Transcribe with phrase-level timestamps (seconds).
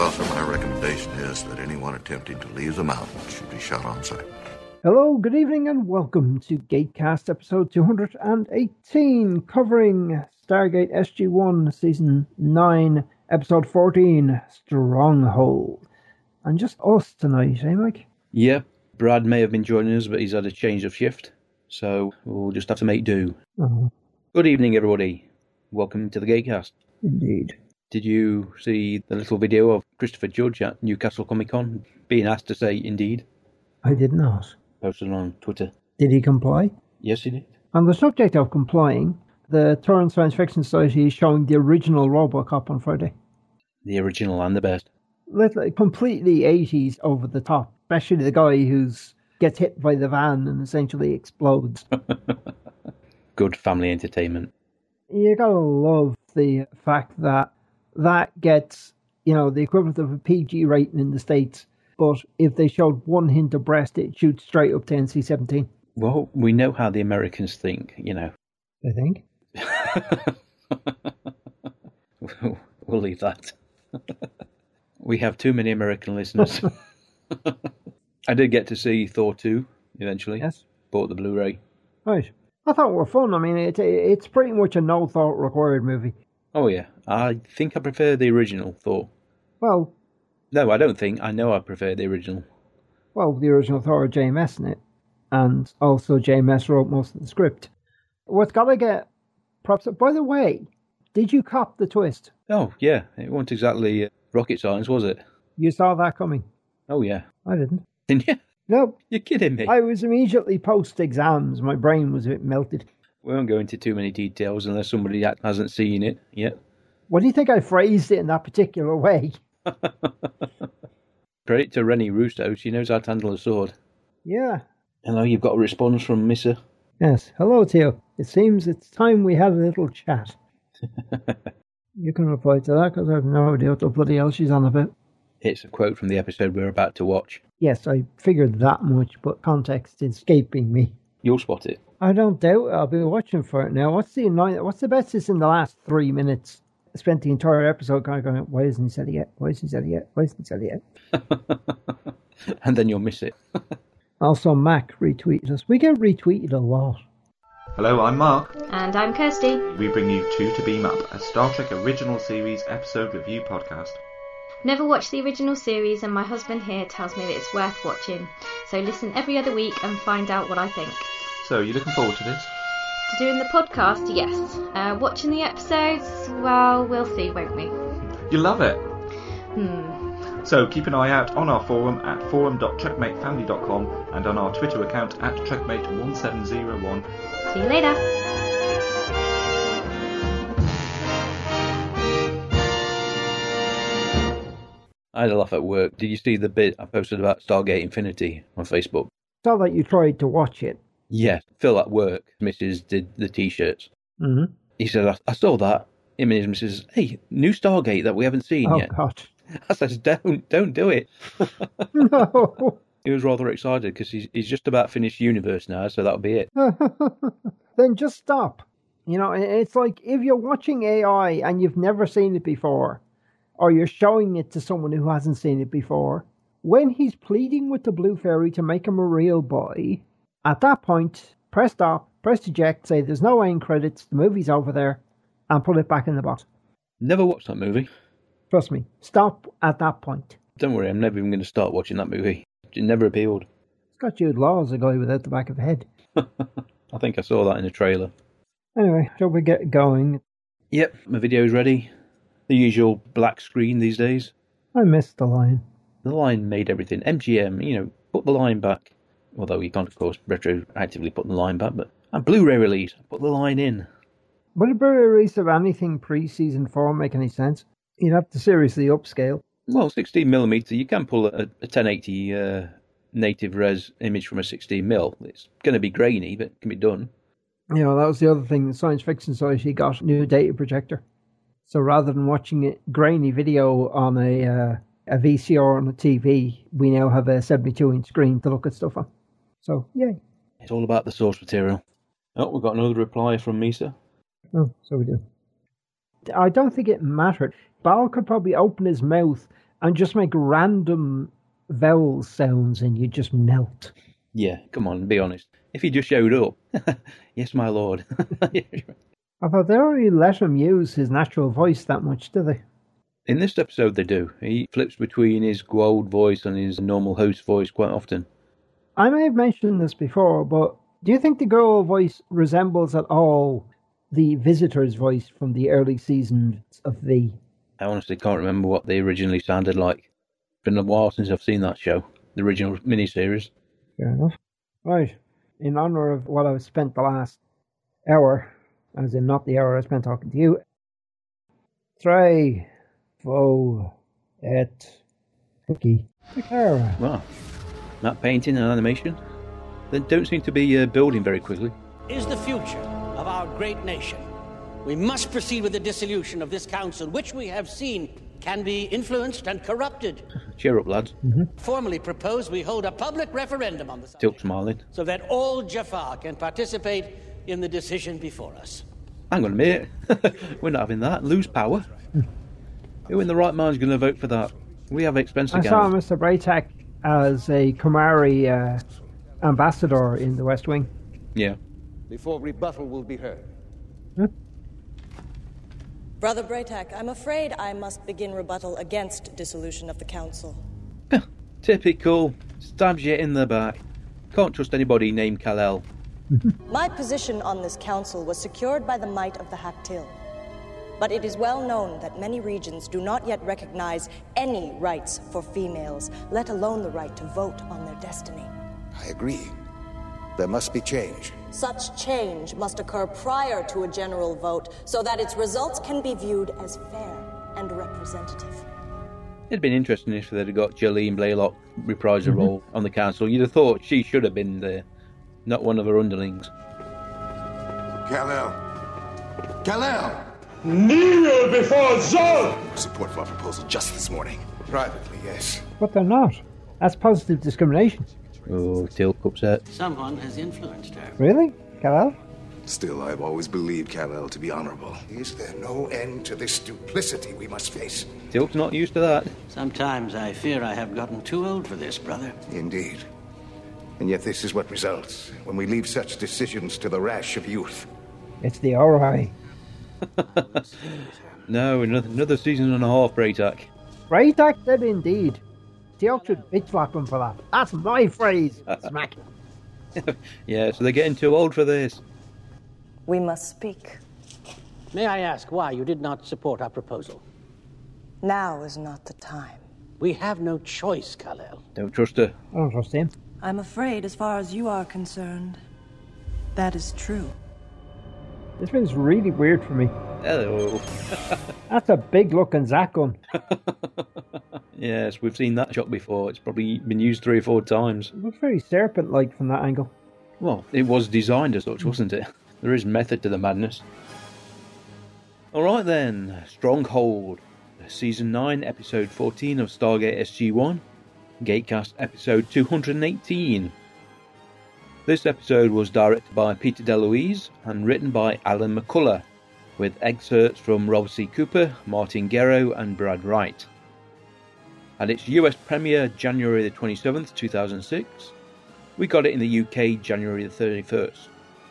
[0.00, 3.84] Well, sir, my recommendation is that anyone attempting to leave the mountain should be shot
[3.84, 4.24] on sight.
[4.82, 13.04] Hello, good evening, and welcome to Gatecast episode 218, covering Stargate SG 1, Season 9,
[13.30, 15.86] Episode 14, Stronghold.
[16.46, 18.06] And just us tonight, eh, Mike?
[18.32, 18.60] Yeah,
[18.96, 21.32] Brad may have been joining us, but he's had a change of shift,
[21.68, 23.34] so we'll just have to make do.
[23.60, 23.90] Oh,
[24.34, 25.28] Good evening, everybody.
[25.70, 26.72] Welcome to the Gatecast.
[27.02, 27.58] indeed.
[27.90, 32.46] Did you see the little video of Christopher Judge at Newcastle Comic Con being asked
[32.46, 33.24] to say indeed?
[33.82, 34.44] I did not.
[34.44, 34.56] Ask.
[34.80, 35.72] Posted on Twitter.
[35.98, 36.70] Did he comply?
[37.00, 37.46] Yes, he did.
[37.74, 42.70] On the subject of complying, the Torrance Science Fiction Society is showing the original Robocop
[42.70, 43.12] on Friday.
[43.84, 44.88] The original and the best.
[45.26, 48.90] Literally completely 80s over the top, especially the guy who
[49.40, 51.84] gets hit by the van and essentially explodes.
[53.36, 54.52] Good family entertainment.
[55.12, 57.52] you gotta love the fact that
[58.00, 58.92] that gets
[59.24, 61.66] you know the equivalent of a PG rating in the states,
[61.98, 65.68] but if they showed one hint of breast, it shoots straight up to NC-17.
[65.96, 68.32] Well, we know how the Americans think, you know.
[68.84, 69.24] I think.
[72.86, 73.52] we'll leave that.
[74.98, 76.62] we have too many American listeners.
[78.28, 79.66] I did get to see Thor 2
[79.98, 80.38] eventually.
[80.38, 80.64] Yes.
[80.90, 81.58] Bought the Blu ray.
[82.04, 82.30] Right.
[82.66, 83.34] I thought it were fun.
[83.34, 86.14] I mean, it, it's pretty much a no thought required movie.
[86.54, 86.86] Oh, yeah.
[87.06, 89.08] I think I prefer the original Thor.
[89.60, 89.92] Well,
[90.52, 91.20] No, I don't think.
[91.22, 92.42] I know I prefer the original.
[93.14, 94.78] well, the original Thor JMS in it,
[95.32, 97.68] and also JMS wrote most of the script.
[98.24, 99.08] What's gotta get
[99.64, 99.86] props.
[99.98, 100.66] By the way,
[101.14, 102.32] did you cop the twist?
[102.48, 103.02] Oh, yeah.
[103.16, 105.18] It wasn't exactly uh, rocket science, was it?
[105.56, 106.42] You saw that coming.
[106.88, 107.22] Oh, yeah.
[107.46, 107.82] I didn't.
[108.08, 108.36] Didn't you?
[108.68, 109.00] Nope.
[109.08, 109.66] You're kidding me.
[109.66, 111.60] I was immediately post exams.
[111.60, 112.84] My brain was a bit melted.
[113.22, 116.58] We won't go into too many details unless somebody hasn't seen it yet.
[117.08, 119.32] What do you think I phrased it in that particular way?
[121.46, 122.54] Credit to Rene Russo.
[122.54, 123.72] She knows how to handle a sword.
[124.24, 124.60] Yeah.
[125.04, 126.58] Hello, you've got a response from Missa.
[127.00, 127.32] Yes.
[127.36, 128.00] Hello, Theo.
[128.16, 130.34] It seems it's time we had a little chat.
[131.94, 134.50] you can reply to that because I have no idea what the bloody hell she's
[134.50, 134.94] on about.
[135.40, 137.42] It's a quote from the episode we're about to watch.
[137.58, 140.92] Yes, I figured that much, but context is escaping me.
[141.22, 141.80] You'll spot it.
[142.00, 142.72] I don't doubt it.
[142.72, 143.92] I'll be watching for it now.
[143.92, 144.62] What's the annoying?
[144.64, 146.62] What's the best is in the last three minutes?
[146.94, 149.30] I spent the entire episode kind of going, "Why isn't he said it yet?
[149.36, 150.08] Why isn't he said it yet?
[150.14, 153.34] Why isn't he said it yet?" and then you'll miss it.
[154.22, 155.66] Also, Mac retweeted us.
[155.66, 156.98] We get retweeted a lot.
[157.74, 158.54] Hello, I'm Mark.
[158.70, 159.56] And I'm Kirsty.
[159.78, 163.88] We bring you Two to Beam Up, a Star Trek original series episode review podcast.
[164.62, 168.28] Never watched the original series, and my husband here tells me that it's worth watching.
[168.68, 170.90] So listen every other week and find out what I think.
[171.50, 172.46] So, you looking forward to this?
[173.10, 174.56] To doing the podcast, yes.
[174.72, 177.64] Uh, watching the episodes, well, we'll see, won't we?
[178.30, 178.76] You love it.
[179.56, 180.44] Hmm.
[180.44, 185.20] So, keep an eye out on our forum at forum.trekmatefamily.com and on our Twitter account
[185.24, 187.52] at trekmate1701.
[187.52, 187.96] See you later.
[195.12, 195.96] I had a laugh at work.
[195.96, 199.08] Did you see the bit I posted about Stargate Infinity on Facebook?
[199.42, 200.78] Saw that you tried to watch it.
[201.10, 202.86] Yeah, Phil at work, Mrs.
[202.86, 203.90] did the t-shirts.
[204.20, 204.52] Mm-hmm.
[204.78, 205.86] He said, I, I saw that.
[206.18, 208.90] Him and his missus, hey, new Stargate that we haven't seen Oh yet.
[208.96, 209.20] God,
[209.70, 211.08] I said, don't, don't do it.
[211.94, 212.78] no!
[213.02, 216.34] He was rather excited because he's, he's just about finished Universe now, so that'll be
[216.34, 216.50] it.
[217.76, 218.62] then just stop.
[219.06, 223.00] You know, it- it's like if you're watching AI and you've never seen it before,
[223.54, 226.26] or you're showing it to someone who hasn't seen it before,
[226.60, 229.98] when he's pleading with the Blue Fairy to make him a real boy,
[230.44, 234.72] at that point, press stop, press eject, say there's no end credits, the movie's over
[234.72, 235.00] there,
[235.48, 236.44] and put it back in the box.
[237.00, 237.88] Never watched that movie.
[238.50, 240.36] Trust me, stop at that point.
[240.58, 242.44] Don't worry, I'm never even going to start watching that movie.
[242.72, 243.42] It never appealed.
[243.42, 245.86] It's got Jude Law as a guy without the back of a head.
[246.16, 248.10] I think I saw that in the trailer.
[248.78, 250.20] Anyway, shall we get going?
[250.70, 251.90] Yep, my video's ready.
[252.48, 254.32] The usual black screen these days.
[254.74, 255.62] I missed the line.
[256.04, 257.00] The line made everything.
[257.00, 258.92] MGM, you know, put the line back.
[259.38, 263.20] Although you can't, of course, retroactively put the line back, but a Blu-ray release, put
[263.20, 263.86] the line in.
[264.56, 267.64] Would a Blu-ray release of anything pre-season four make any sense?
[267.98, 269.40] You'd have to seriously upscale.
[269.66, 272.66] Well, 16 millimeter, you can pull a, a 1080 uh,
[273.12, 275.14] native res image from a 16 mil.
[275.22, 277.08] It's going to be grainy, but it can be done.
[277.72, 278.66] You know, that was the other thing.
[278.66, 281.02] The Science Fiction Society got a new data projector.
[281.66, 284.76] So rather than watching a grainy video on a uh,
[285.06, 288.74] a VCR on a TV, we now have a 72 inch screen to look at
[288.74, 289.06] stuff on.
[289.62, 290.16] So, yay.
[290.60, 291.82] It's all about the source material.
[292.36, 293.94] Oh, we've got another reply from Misa.
[294.54, 295.20] Oh, so we do.
[296.34, 297.54] I don't think it mattered.
[297.84, 299.46] Ba'al could probably open his mouth
[299.82, 301.30] and just make random
[301.70, 303.92] vowel sounds and you'd just melt.
[304.34, 305.46] Yeah, come on, be honest.
[305.72, 306.56] If he just showed up,
[307.34, 308.04] yes, my lord.
[308.42, 312.60] I thought they don't let him use his natural voice that much, do they?
[313.26, 314.30] In this episode, they do.
[314.40, 318.26] He flips between his Goa'uld voice and his normal host voice quite often.
[318.96, 323.04] I may have mentioned this before, but do you think the Goa'uld voice resembles at
[323.04, 323.66] all
[324.12, 327.32] the visitor's voice from the early seasons of V?
[327.78, 329.98] I honestly can't remember what they originally sounded like.
[329.98, 332.04] It's been a while since I've seen that show,
[332.34, 333.50] the original miniseries.
[333.96, 334.34] Fair enough.
[334.84, 335.14] Right.
[335.60, 337.38] In honor of what I've spent the last
[338.08, 338.52] hour,
[338.96, 340.60] as in not the hour I spent talking to you,
[342.00, 342.66] three,
[343.22, 343.94] four,
[344.42, 344.90] et,
[345.66, 346.98] Hickey, Takara.
[346.98, 347.22] Wow.
[348.02, 349.16] That painting and animation.
[349.90, 351.70] They don't seem to be uh, building very quickly.
[352.08, 352.78] Is the future
[353.16, 354.18] of our great nation.
[354.86, 358.08] We must proceed with the dissolution of this council, which we have seen
[358.40, 360.22] can be influenced and corrupted.
[360.56, 361.12] Cheer up, lads.
[361.26, 361.48] Mhm.
[361.60, 364.80] Formally propose we hold a public referendum on the subject Teal'c smiling.
[364.90, 367.04] so that all Jaffa can participate
[367.46, 368.84] in the decision before us.
[369.30, 369.88] Hang on a minute.
[370.62, 371.22] We're not having that.
[371.24, 371.84] Lose power.
[373.08, 374.52] Who in the right mind's going to vote for that?
[374.90, 375.88] We have expense I saw.
[375.90, 376.16] Mr.
[376.16, 376.64] Bra'tac
[377.04, 378.80] as a Kamari uh,
[379.46, 380.88] ambassador in the West Wing.
[381.34, 381.54] Yeah.
[382.08, 383.44] Before rebuttal will be heard.
[386.20, 390.54] Brother Bra'tac, I'm afraid I must begin rebuttal against dissolution of the council.
[391.62, 392.34] Typical.
[392.58, 393.78] Stabs you in the back.
[394.34, 395.82] Can't trust anybody named Kal-El.
[396.66, 400.06] My position on this council was secured by the might of the Hak'tyl.
[401.00, 405.42] But it is well known that many regions do not yet recognize any rights for
[405.42, 408.44] females, let alone the right to vote on their destiny.
[409.02, 409.40] I agree.
[410.36, 411.32] There must be change.
[411.50, 416.14] Such change must occur prior to a general vote so that its results can be
[416.14, 417.16] viewed as fair
[417.56, 418.64] and representative.
[419.48, 422.40] It'd been interesting if they'd got Jolene Blalock reprise her mm-hmm.
[422.40, 423.26] role on the council.
[423.26, 424.84] You'd have thought she should have been there,
[425.46, 426.50] not one of her underlings.
[428.08, 429.62] Kal-El.
[429.64, 430.29] Kal-El!
[430.62, 432.78] Kneel before Zod!
[432.78, 434.38] Support for our proposal just this morning.
[434.68, 435.62] Privately, yes.
[435.78, 436.34] But they're not.
[436.80, 438.04] That's positive discrimination.
[438.50, 439.66] Oh, Teal'c upset.
[439.68, 441.12] Someone has influenced her.
[441.16, 441.54] Really?
[441.80, 442.14] Kal-El?
[442.66, 444.94] Still, I've always believed Kal-El to be honorable.
[445.08, 448.04] Is there no end to this duplicity we must face?
[448.30, 449.26] Teal'c's not used to that.
[449.48, 452.34] Sometimes I fear I have gotten too old for this, brother.
[452.52, 452.98] Indeed.
[453.98, 457.48] And yet this is what results when we leave such decisions to the rash of
[457.48, 457.86] youth.
[458.42, 459.32] It's the Ori.
[461.48, 463.62] No, another, another season and a half, Bra'tac.
[464.08, 465.40] Bra'tac did indeed.
[465.98, 467.34] Teal'c should bitch slap him for that.
[467.52, 468.62] That's my phrase.
[468.88, 469.14] Smack.
[470.46, 472.00] Yeah, so they're getting too old for this.
[473.06, 473.98] We must speak.
[474.94, 477.20] May I ask why you did not support our proposal?
[478.22, 479.58] Now is not the time.
[479.98, 481.60] We have no choice, Kal-El.
[481.74, 482.32] Don't trust her.
[482.52, 483.10] I don't trust him.
[483.42, 485.58] I'm afraid, as far as you are concerned,
[486.54, 487.28] that is true.
[488.60, 489.86] This one's really weird for me.
[490.22, 490.78] Hello.
[491.70, 493.16] That's a big looking gun.
[494.76, 496.28] yes, we've seen that shot before.
[496.28, 498.12] It's probably been used three or four times.
[498.14, 499.90] It looks very serpent like from that angle.
[500.40, 502.26] Well, it was designed as such, wasn't it?
[502.60, 503.80] There is method to the madness.
[505.54, 507.40] Alright then, Stronghold.
[507.88, 510.80] Season 9, Episode 14 of Stargate SG-1.
[511.44, 513.72] Gatecast Episode 218.
[515.06, 519.22] This episode was directed by Peter DeLuise and written by Alan McCullough,
[519.78, 521.26] with excerpts from Rob C.
[521.26, 523.64] Cooper, Martin Gero, and Brad Wright.
[524.98, 528.32] Had its US premiere January the 27th, 2006.
[528.98, 531.28] We got it in the UK January the 31st.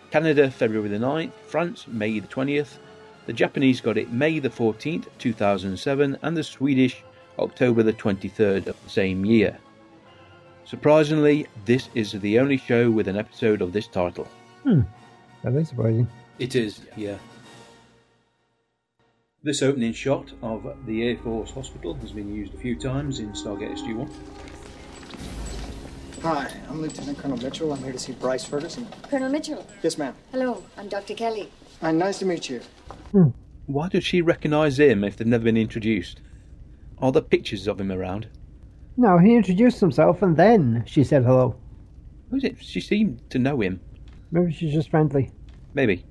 [0.09, 2.79] Canada February the 9th, France May the 20th,
[3.27, 7.03] the Japanese got it May the 14th, 2007, and the Swedish
[7.38, 9.59] October the 23rd of the same year.
[10.69, 14.27] Surprisingly, this is the only show with an episode of this title.
[14.61, 14.81] Hmm.
[15.43, 16.07] That is surprising.
[16.38, 17.17] It is, yeah.
[19.41, 23.31] This opening shot of the Air Force Hospital has been used a few times in
[23.31, 24.11] Stargate SG-1.
[26.21, 27.73] Hi, I'm Lieutenant Colonel Mitchell.
[27.73, 28.88] I'm here to see Bryce Ferguson.
[29.09, 29.65] Colonel Mitchell.
[29.81, 30.13] Yes, ma'am.
[30.31, 31.15] Hello, I'm Dr.
[31.15, 31.49] Kelly.
[31.81, 32.61] Hi, nice to meet you.
[33.11, 33.29] Hmm.
[33.65, 36.21] Why does she recognise him if they've never been introduced?
[36.99, 38.27] Are there pictures of him around?
[39.00, 41.56] No, he introduced himself and then she said hello.
[42.29, 42.58] Who's it?
[42.60, 43.79] She seemed to know him.
[44.29, 45.32] Maybe she's just friendly.
[45.74, 46.03] Maybe.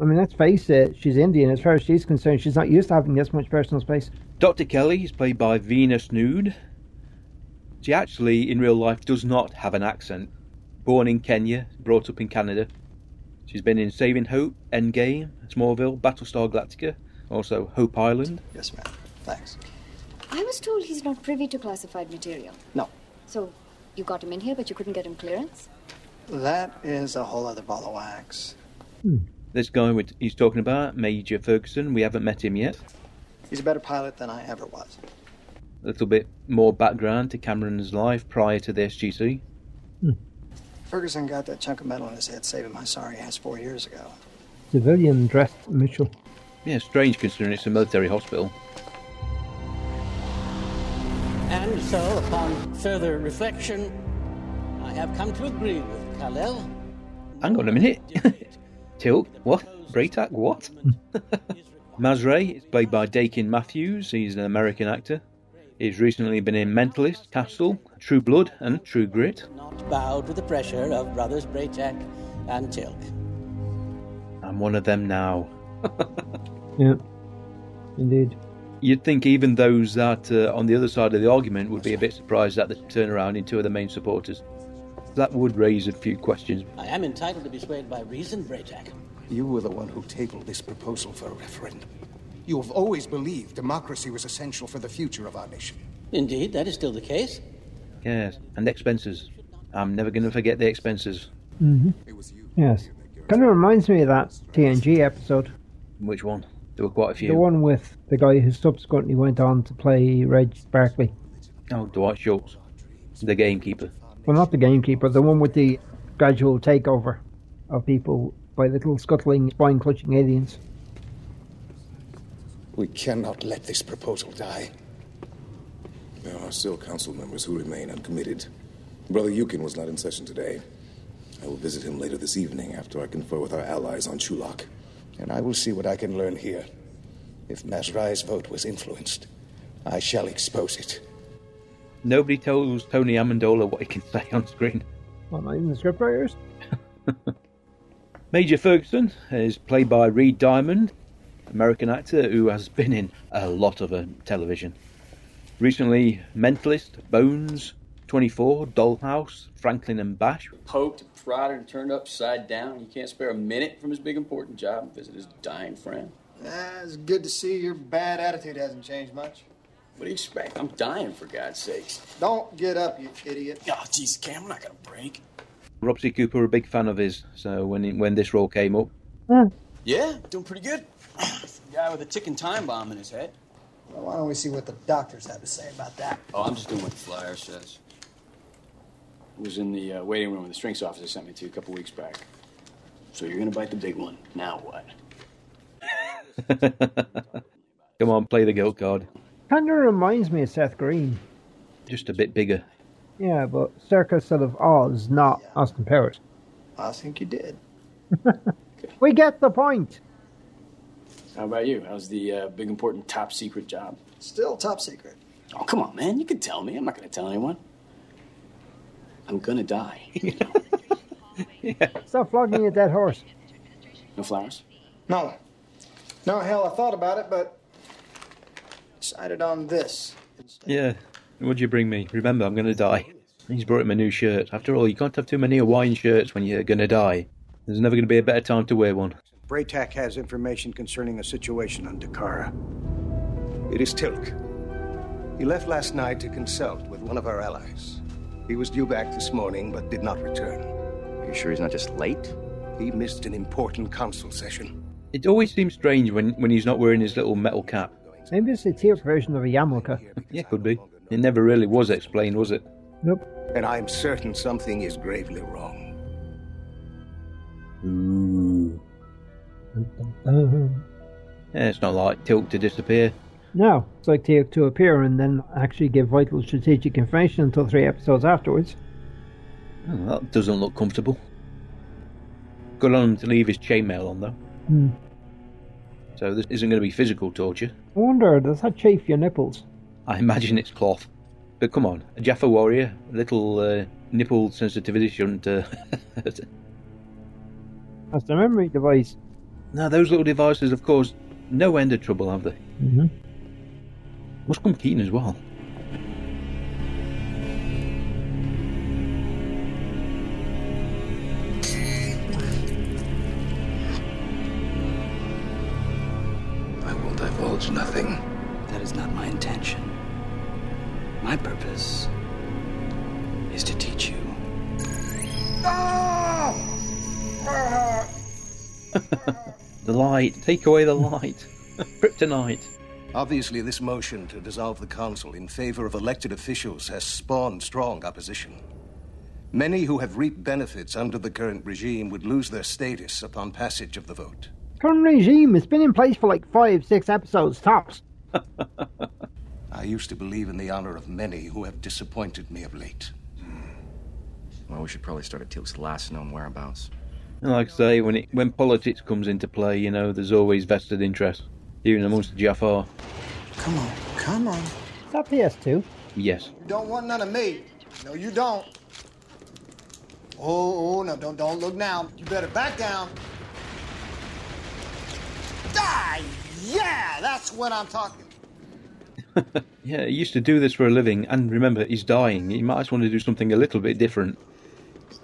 [0.00, 1.50] I mean, let's face it, she's Indian.
[1.50, 4.08] As far as she's concerned, she's not used to having this much personal space.
[4.38, 4.64] Dr.
[4.64, 6.54] Kelly is played by Venus Nude.
[7.82, 10.30] She actually, in real life, does not have an accent.
[10.84, 12.68] Born in Kenya, brought up in Canada.
[13.44, 16.94] She's been in Saving Hope, Endgame, Smallville, Battlestar Galactica,
[17.28, 18.40] also Hope Island.
[18.54, 18.86] Yes, ma'am.
[19.24, 19.58] Thanks.
[20.32, 22.54] I was told he's not privy to classified material.
[22.74, 22.88] No.
[23.26, 23.52] So
[23.96, 25.68] you got him in here, but you couldn't get him clearance?
[26.28, 28.54] That is a whole other ball of wax.
[29.02, 29.18] Hmm.
[29.52, 32.76] This guy he's talking about, Major Ferguson, we haven't met him yet.
[33.48, 34.98] He's a better pilot than I ever was.
[35.82, 39.40] A little bit more background to Cameron's life prior to the SGC.
[40.00, 40.10] Hmm.
[40.84, 43.86] Ferguson got that chunk of metal in his head saving my sorry ass four years
[43.86, 44.06] ago.
[44.70, 46.10] Civilian dressed Mitchell.
[46.64, 48.52] Yeah, strange considering it's a military hospital.
[51.50, 53.92] And so, upon further reflection,
[54.84, 56.70] I have come to agree with Kal-El.
[57.42, 58.00] Hang on a minute.
[58.98, 59.64] Tilt, what?
[59.92, 60.70] Bra'tac, what?
[61.98, 64.12] Mazrai is played by Dakin Matthews.
[64.12, 65.20] He's an American actor.
[65.80, 69.48] He's recently been in Mentalist, Castle, True Blood, and True Grit.
[69.56, 72.00] Not bow to the pressure of brothers Bra'tac
[72.48, 73.02] and Teal'c.
[74.44, 75.48] I'm one of them now.
[76.78, 76.94] Yeah.
[77.98, 78.36] Indeed.
[78.80, 81.94] You'd think even those that uh, on the other side of the argument would be
[81.94, 84.42] a bit surprised at the turnaround in two of the main supporters.
[85.16, 86.64] That would raise a few questions.
[86.78, 88.88] I am entitled to be swayed by reason, Bra'tac.
[89.28, 91.88] You were the one who tabled this proposal for a referendum.
[92.46, 95.76] You have always believed democracy was essential for the future of our nation.
[96.12, 97.40] Indeed, that is still the case.
[98.04, 99.28] Yes, and expenses.
[99.72, 101.28] I'm never going to forget the expenses.
[101.58, 101.90] hmm
[102.56, 102.88] Yes.
[103.28, 105.52] Kind of reminds me of that TNG episode.
[106.00, 106.44] Which one?
[106.80, 107.28] There were quite a few.
[107.28, 111.12] The one with the guy who subsequently went on to play Reg Barclay.
[111.70, 112.56] Oh, Dwight Schultz,
[113.20, 113.90] the gamekeeper.
[114.24, 115.78] Well, not the gamekeeper, the one with the
[116.16, 117.18] gradual takeover
[117.68, 120.56] of people by little scuttling, spine clutching aliens.
[122.76, 124.70] We cannot let this proposal die.
[126.22, 128.46] There are still council members who remain uncommitted.
[129.10, 130.62] Brother Yukin was not in session today.
[131.42, 134.64] I will visit him later this evening after I confer with our allies on Chulak.
[135.20, 136.64] And I will see what I can learn here.
[137.48, 139.26] If Mazrai's vote was influenced,
[139.84, 141.00] I shall expose it.
[142.02, 144.82] Nobody tells Tony Amendola what he can say on screen.
[145.30, 146.34] Well, not even the scriptwriters.
[148.32, 150.92] Major Ferguson is played by Reed Diamond,
[151.48, 154.72] American actor who has been in a lot of uh, television.
[155.58, 157.74] Recently, Mentalist, Bones,
[158.10, 160.50] 24, Dollhouse, Franklin and Bash.
[160.64, 162.80] Poked, prodded, and turned upside down.
[162.80, 166.10] You can't spare a minute from his big important job and visit his dying friend.
[166.44, 169.44] Ah, it's good to see your bad attitude hasn't changed much.
[169.96, 170.58] What do you expect?
[170.58, 172.04] I'm dying, for God's sakes.
[172.18, 173.62] Don't get up, you idiot.
[173.68, 175.22] Oh, jeez, Cam, we're not gonna break.
[175.80, 176.10] Rob C.
[176.10, 178.88] Cooper, a big fan of his, so when he, when this role came up,
[179.84, 180.84] Yeah, doing pretty good.
[181.72, 183.30] Guy with a ticking time bomb in his head.
[183.90, 186.18] Well, why don't we see what the doctors have to say about that?
[186.34, 187.78] Oh, I'm just doing what the flyer says.
[189.40, 191.48] It was in the uh, waiting room of the strengths officer sent me to a
[191.48, 192.18] couple weeks back.
[193.12, 194.18] So you're gonna bite the big one.
[194.34, 194.84] Now what?
[197.98, 199.08] come on, play the guilt card.
[199.48, 201.18] Kind of reminds me of Seth Green.
[201.88, 202.62] Just a bit bigger.
[203.18, 206.20] Yeah, but circa sort of Oz, not Austin Powers.
[206.76, 207.56] I think you did.
[208.98, 210.00] We get the point.
[211.36, 211.84] How about you?
[211.86, 213.98] How's the uh, big important top secret job?
[214.18, 215.16] Still top secret.
[215.54, 216.18] Oh, come on, man.
[216.18, 216.76] You can tell me.
[216.76, 217.56] I'm not gonna tell anyone.
[219.30, 220.00] I'm gonna die.
[222.06, 223.22] Stop flogging a dead horse.
[224.16, 224.64] No flowers?
[225.08, 225.34] No.
[226.26, 227.56] No, hell, I thought about it, but
[228.98, 230.16] decided on this.
[230.66, 230.94] Yeah,
[231.38, 232.08] what'd you bring me?
[232.12, 233.06] Remember, I'm going to die.
[233.46, 234.50] He's brought him a new shirt.
[234.52, 237.28] After all, you can't have too many Hawaiian shirts when you're going to die.
[237.66, 239.14] There's never going to be a better time to wear one.
[239.46, 242.52] Braytak has information concerning a situation on Dakara.
[243.72, 244.34] It is Teal'c.
[245.38, 248.00] He left last night to consult with one of our allies.
[248.48, 250.62] He was due back this morning, but did not return.
[251.20, 252.34] Are you sure he's not just late?
[252.78, 254.82] He missed an important council session.
[255.12, 257.92] It always seems strange when, when he's not wearing his little metal cap.
[258.30, 259.98] Maybe it's a Teal'c version of a yarmulke.
[260.30, 260.78] Yeah, could be.
[261.10, 262.62] It never really was explained, was it?
[263.02, 263.26] Nope.
[263.56, 265.86] And I'm certain something is gravely wrong.
[267.84, 268.80] Ooh.
[269.76, 270.68] Uh-huh.
[271.54, 273.12] Yeah, it's not like Teal'c to disappear.
[273.52, 277.86] No, it's like Teal'c to appear and then actually give vital strategic information until three
[277.86, 278.76] episodes afterwards.
[279.90, 281.18] Oh, that doesn't look comfortable.
[282.78, 284.34] Good on him to leave his chainmail on, though.
[284.68, 284.88] Hmm.
[286.16, 287.72] So this isn't going to be physical torture.
[287.96, 289.64] I wonder, does that chafe your nipples?
[290.06, 291.08] I imagine it's cloth.
[291.58, 295.46] But come on, a Jaffa warrior, a little uh, nipple sensitivity shouldn't.
[295.46, 295.62] Uh,
[296.14, 296.40] That's
[298.24, 299.16] the memory device.
[299.72, 301.14] now, those little devices have caused
[301.50, 302.56] no end of trouble, have they?
[302.82, 303.06] Mm-hmm.
[304.46, 305.36] Must come Keaton as well.
[316.84, 318.18] I will divulge nothing.
[318.68, 319.80] That is not my intention.
[321.22, 322.08] My purpose
[323.54, 324.16] is to teach you.
[329.86, 331.46] The light, take away the light.
[332.00, 332.79] Kryptonite.
[333.12, 338.04] Obviously, this motion to dissolve the council in favor of elected officials has spawned strong
[338.04, 338.62] opposition.
[339.50, 343.96] Many who have reaped benefits under the current regime would lose their status upon passage
[343.96, 344.50] of the vote.
[344.80, 348.02] Current regime has been in place for like five, six episodes tops.
[349.72, 353.10] I used to believe in the honor of many who have disappointed me of late.
[354.68, 356.90] Well, we should probably start at Teal'c's last known whereabouts.
[357.42, 360.64] And like I say, when it when politics comes into play, you know, there's always
[360.64, 361.42] vested interest,
[361.84, 362.86] even amongst the most Jaffa.
[363.56, 364.58] Come on, come on.
[364.58, 365.82] Is that PS2?
[366.16, 366.50] Yes.
[366.60, 367.62] You don't want none of me.
[368.04, 368.66] No, you don't.
[370.38, 372.08] Oh, oh, no, don't, don't look now.
[372.16, 373.10] You better back down.
[375.74, 376.22] Die!
[376.64, 378.24] Yeah, that's what I'm talking.
[379.82, 382.50] Yeah, he used to do this for a living, and remember, he's dying.
[382.50, 384.38] He might just want to do something a little bit different.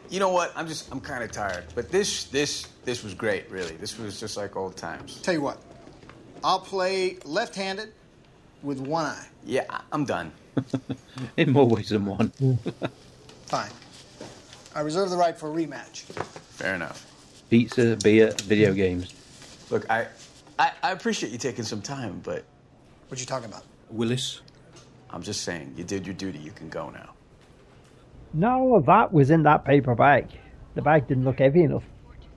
[0.09, 0.51] You know what?
[0.57, 1.65] I'm just I'm kind of tired.
[1.75, 3.75] But this this this was great, really.
[3.77, 5.21] This was just like old times.
[5.21, 5.61] Tell you what,
[6.47, 7.93] I'll play left-handed
[8.63, 9.27] with one eye.
[9.45, 10.31] Yeah, I- I'm done.
[11.37, 12.31] In more ways than one.
[13.47, 13.71] Fine.
[14.73, 16.03] I reserve the right for a rematch.
[16.03, 17.05] Fair enough.
[17.51, 19.13] Pizza, beer, video games.
[19.71, 20.07] Look, I,
[20.57, 22.45] I I appreciate you taking some time, but
[23.09, 23.65] What you talking about?
[23.91, 24.41] Willis.
[25.11, 26.39] I'm just saying, you did your duty.
[26.39, 27.11] You can go now.
[28.33, 30.29] No, of that was in that paper bag.
[30.77, 31.85] The bag didn't look heavy enough.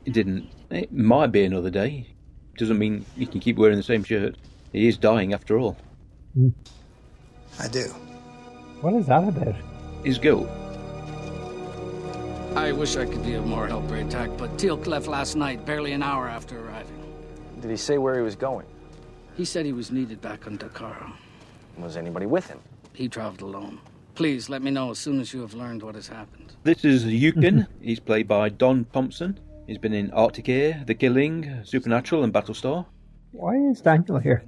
[0.06, 0.50] It didn't.
[0.72, 2.08] It might be another day.
[2.60, 4.36] Doesn't mean you can keep wearing the same shirt.
[4.74, 5.78] He is dying after all.
[6.34, 6.50] Hmm.
[7.58, 7.86] I do.
[8.82, 9.56] What is that about?
[10.04, 10.50] His guilt.
[12.58, 15.94] I wish I could be of more help, Bra'tac, but Teal'c left last night, barely
[15.94, 17.02] an hour after arriving.
[17.62, 18.66] Did he say where he was going?
[19.38, 21.14] He said he was needed back on Dakara.
[21.78, 22.60] Was anybody with him?
[22.92, 23.80] He traveled alone.
[24.16, 26.52] Please let me know as soon as you have learned what has happened.
[26.64, 27.68] This is Yukon.
[27.80, 29.40] He's played by Don Thompson.
[29.70, 32.88] He's been in Arctic Air, The Killing, Supernatural, and Battlestar.
[33.34, 34.44] Why is Daniel here?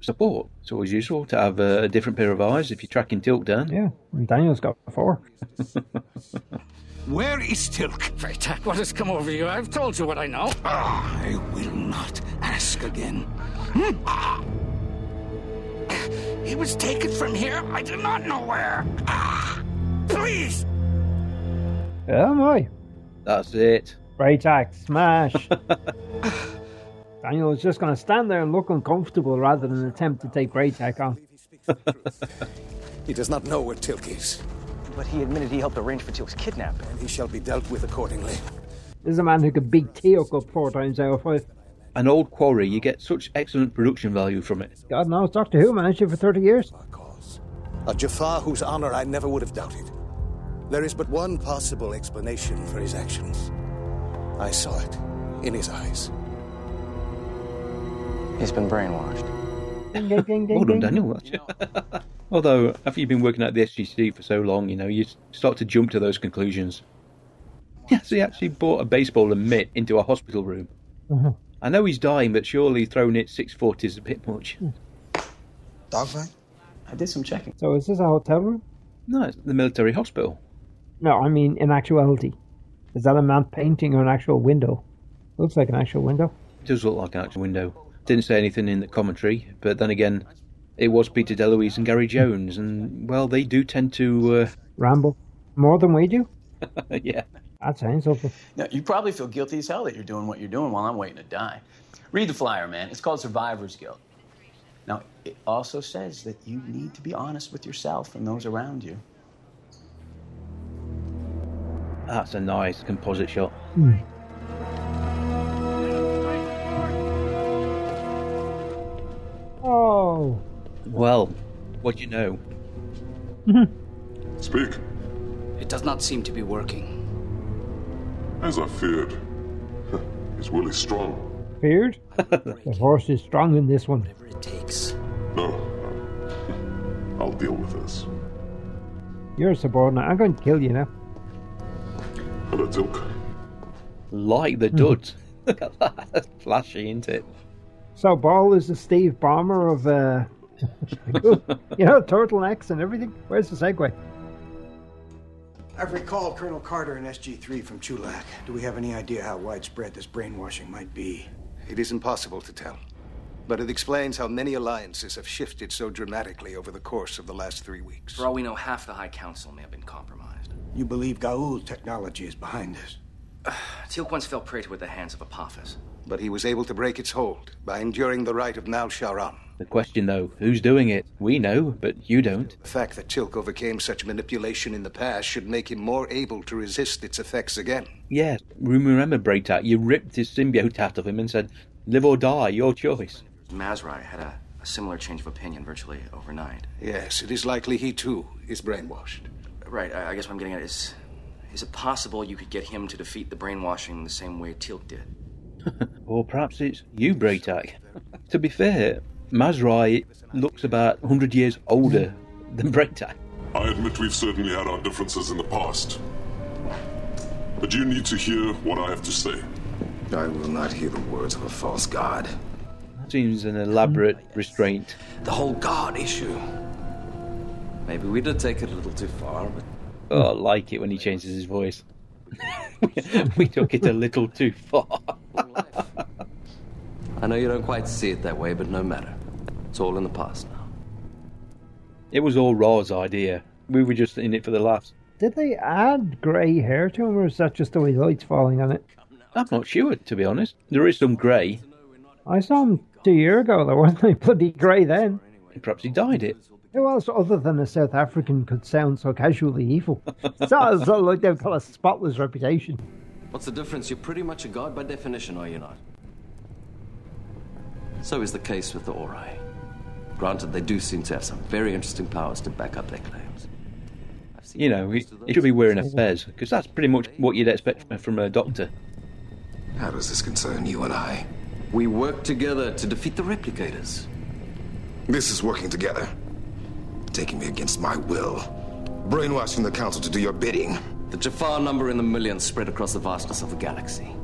[0.00, 0.48] Support.
[0.60, 3.46] It's always useful to have a, a different pair of eyes if you're tracking Teal'c
[3.46, 3.72] down.
[3.72, 5.22] Yeah, and Daniel's got four.
[7.06, 8.14] Where is Teal'c?
[8.18, 9.48] Bra'tac, what has come over you?
[9.48, 10.52] I've told you what I know.
[10.62, 13.22] I will not ask again.
[13.72, 13.96] Hmm?
[16.44, 17.64] He was taken from here.
[17.72, 18.84] I do not know where.
[19.06, 19.62] Ah,
[20.06, 20.66] please.
[22.08, 22.68] Oh my.
[23.24, 23.96] That's it.
[24.20, 25.48] Bra'tac, smash.
[27.22, 30.52] Daniel was just going to stand there and look uncomfortable rather than attempt to take
[30.52, 31.18] Bra'tac on.
[33.06, 34.42] He does not know where Teal'c is,
[34.94, 36.86] But he admitted he helped arrange for Teal'c's kidnapping.
[36.90, 38.34] and he shall be dealt with accordingly.
[39.02, 41.46] This is a man who could beat Teal'c up four times out of five.
[41.96, 44.84] An old quarry, you get such excellent production value from it.
[44.90, 46.72] God knows, Doctor Who managed it for 30 years.
[47.86, 49.90] A Jaffa whose honor I never would have doubted.
[50.68, 53.50] There is but one possible explanation for his actions.
[54.40, 54.96] I saw it
[55.42, 56.10] in his eyes.
[58.38, 59.26] He's been brainwashed.
[59.92, 60.80] Ding, ding, ding, ding, Well done.
[60.80, 61.20] Daniel.
[62.32, 65.56] Although, after you've been working at the SGC for so long, you know, you start
[65.58, 66.82] to jump to those conclusions.
[67.90, 70.68] Yes, he actually brought a baseball and mitt into a hospital room.
[71.10, 71.36] Mhm.
[71.60, 74.56] I know he's dying, but surely throwing it six foot is a bit much.
[75.90, 76.30] Dogfight?
[76.90, 77.52] I did some checking.
[77.56, 78.62] So is this a hotel room?
[79.08, 80.38] No, it's the military hospital.
[81.00, 82.32] No, I mean in actuality.
[82.94, 84.82] Is that a man painting or an actual window?
[85.38, 86.32] Looks like an actual window.
[86.62, 87.74] It does look like an actual window.
[88.06, 90.24] Didn't say anything in the commentary, but then again,
[90.76, 95.16] it was Peter DeLuise and Gary Jones, and well, they do tend to, uh, Ramble.
[95.56, 96.28] More than we do?
[96.90, 97.22] yeah.
[97.60, 98.32] That sounds something.
[98.56, 100.96] Now, you probably feel guilty as hell that you're doing what you're doing while I'm
[100.96, 101.60] waiting to die.
[102.12, 102.88] Read the flyer, man.
[102.88, 104.00] It's called Survivor's Guilt.
[104.86, 108.82] Now, it also says that you need to be honest with yourself and those around
[108.82, 108.98] you.
[112.10, 113.50] That's a nice composite shot.
[113.74, 113.94] Hmm.
[119.62, 120.40] Oh.
[120.86, 121.26] Well,
[121.82, 122.38] what do you know?
[123.46, 124.40] Mm-hmm.
[124.40, 124.70] Speak,
[125.60, 126.96] It does not seem to be working.
[128.42, 129.14] as I feared.
[130.38, 131.26] His will is strong.
[131.60, 131.98] Feared?
[132.16, 134.00] the horse is strong in this one.
[134.00, 134.94] Whatever it takes.
[135.36, 135.52] No,
[137.20, 138.06] I'll deal with this.
[139.36, 140.04] You're a subordinate.
[140.04, 140.88] I'm going to kill you now.
[142.50, 143.00] Hello, Teal'c.
[144.10, 145.14] Like the duds.
[145.46, 146.08] Look at that.
[146.12, 147.24] That's flashy, isn't it?
[147.94, 150.24] So Ba'al is the Steve Ballmer of, uh,
[151.78, 153.14] you know, turtlenecks and everything.
[153.28, 153.92] Where's the segue?
[155.78, 158.24] I've recalled Colonel Carter and SG-3 from Chulak.
[158.46, 161.28] Do we have any idea how widespread this brainwashing might be?
[161.68, 162.78] It is impossible to tell.
[163.46, 167.34] But it explains how many alliances have shifted so dramatically over the course of the
[167.34, 168.14] last three weeks.
[168.14, 170.29] For all we know, half the High Council may have been compromised.
[170.80, 172.96] You believe Goa'uld technology is behind this?
[173.90, 175.76] Teal'c once fell prey to it at the hands of Apophis.
[176.06, 179.34] But he was able to break its hold by enduring the rite of Mal Sharan.
[179.58, 181.04] The question, though, who's doing it?
[181.18, 182.56] We know, but you don't.
[182.62, 186.42] The fact that Teal'c overcame such manipulation in the past should make him more able
[186.44, 187.86] to resist its effects again.
[188.08, 191.50] Yes, remember, Bra'tac, you ripped his symbiote out of him and said,
[191.86, 193.22] live or die, your choice.
[193.50, 196.66] Mazrai had a, a similar change of opinion virtually overnight.
[196.80, 199.26] Yes, it is likely he too is brainwashed.
[199.70, 200.94] Right, I, I guess what I'm getting at is
[201.52, 204.86] is it possible you could get him to defeat the brainwashing the same way Teal'c
[204.86, 205.02] did?
[206.06, 207.74] or perhaps it's you, Bra'tac.
[208.30, 209.00] to be fair,
[209.32, 212.14] Mazrai looks about 100 years older
[212.54, 213.14] than Bra'tac.
[213.54, 216.00] I admit we've certainly had our differences in the past.
[217.58, 219.42] But you need to hear what I have to say.
[220.12, 222.28] I will not hear the words of a false god.
[223.00, 224.96] That Seems an elaborate restraint.
[225.24, 226.40] The whole god issue.
[227.86, 229.64] Maybe we did take it a little too far, but.
[230.10, 231.84] Oh, I like it when he changes his voice.
[233.36, 235.00] we took it a little too far.
[237.22, 239.12] I know you don't quite see it that way, but no matter.
[239.68, 240.68] It's all in the past now.
[242.12, 243.42] It was all Ra's idea.
[243.68, 244.92] We were just in it for the laughs.
[245.18, 248.24] Did they add grey hair to him, or is that just the way the light's
[248.24, 248.84] falling on it?
[249.34, 250.56] I'm not sure, to be honest.
[250.70, 251.60] There is some grey.
[252.26, 254.14] I saw him two years ago, though, wasn't he?
[254.14, 255.20] Bloody grey then.
[255.62, 256.36] Perhaps he dyed it.
[256.72, 260.02] Who else other than a South African could sound so casually evil?
[260.46, 262.78] Sounds like they've got a spotless reputation.
[263.32, 263.90] What's the difference?
[263.90, 265.76] You're pretty much a god by definition, are you not?
[268.02, 269.38] So is the case with the Ori.
[270.16, 273.48] Granted, they do seem to have some very interesting powers to back up their claims.
[274.54, 277.48] You know, he, he should be wearing a fez, because that's pretty much what you'd
[277.48, 278.70] expect from a doctor.
[279.76, 281.26] How does this concern you and I?
[281.72, 284.06] We work together to defeat the replicators.
[285.06, 286.08] This is working together.
[287.12, 288.42] Taking me against my will.
[289.08, 290.78] Brainwashing the Council to do your bidding.
[291.10, 294.14] The Jaffa number in the millions spread across the vastness of the galaxy.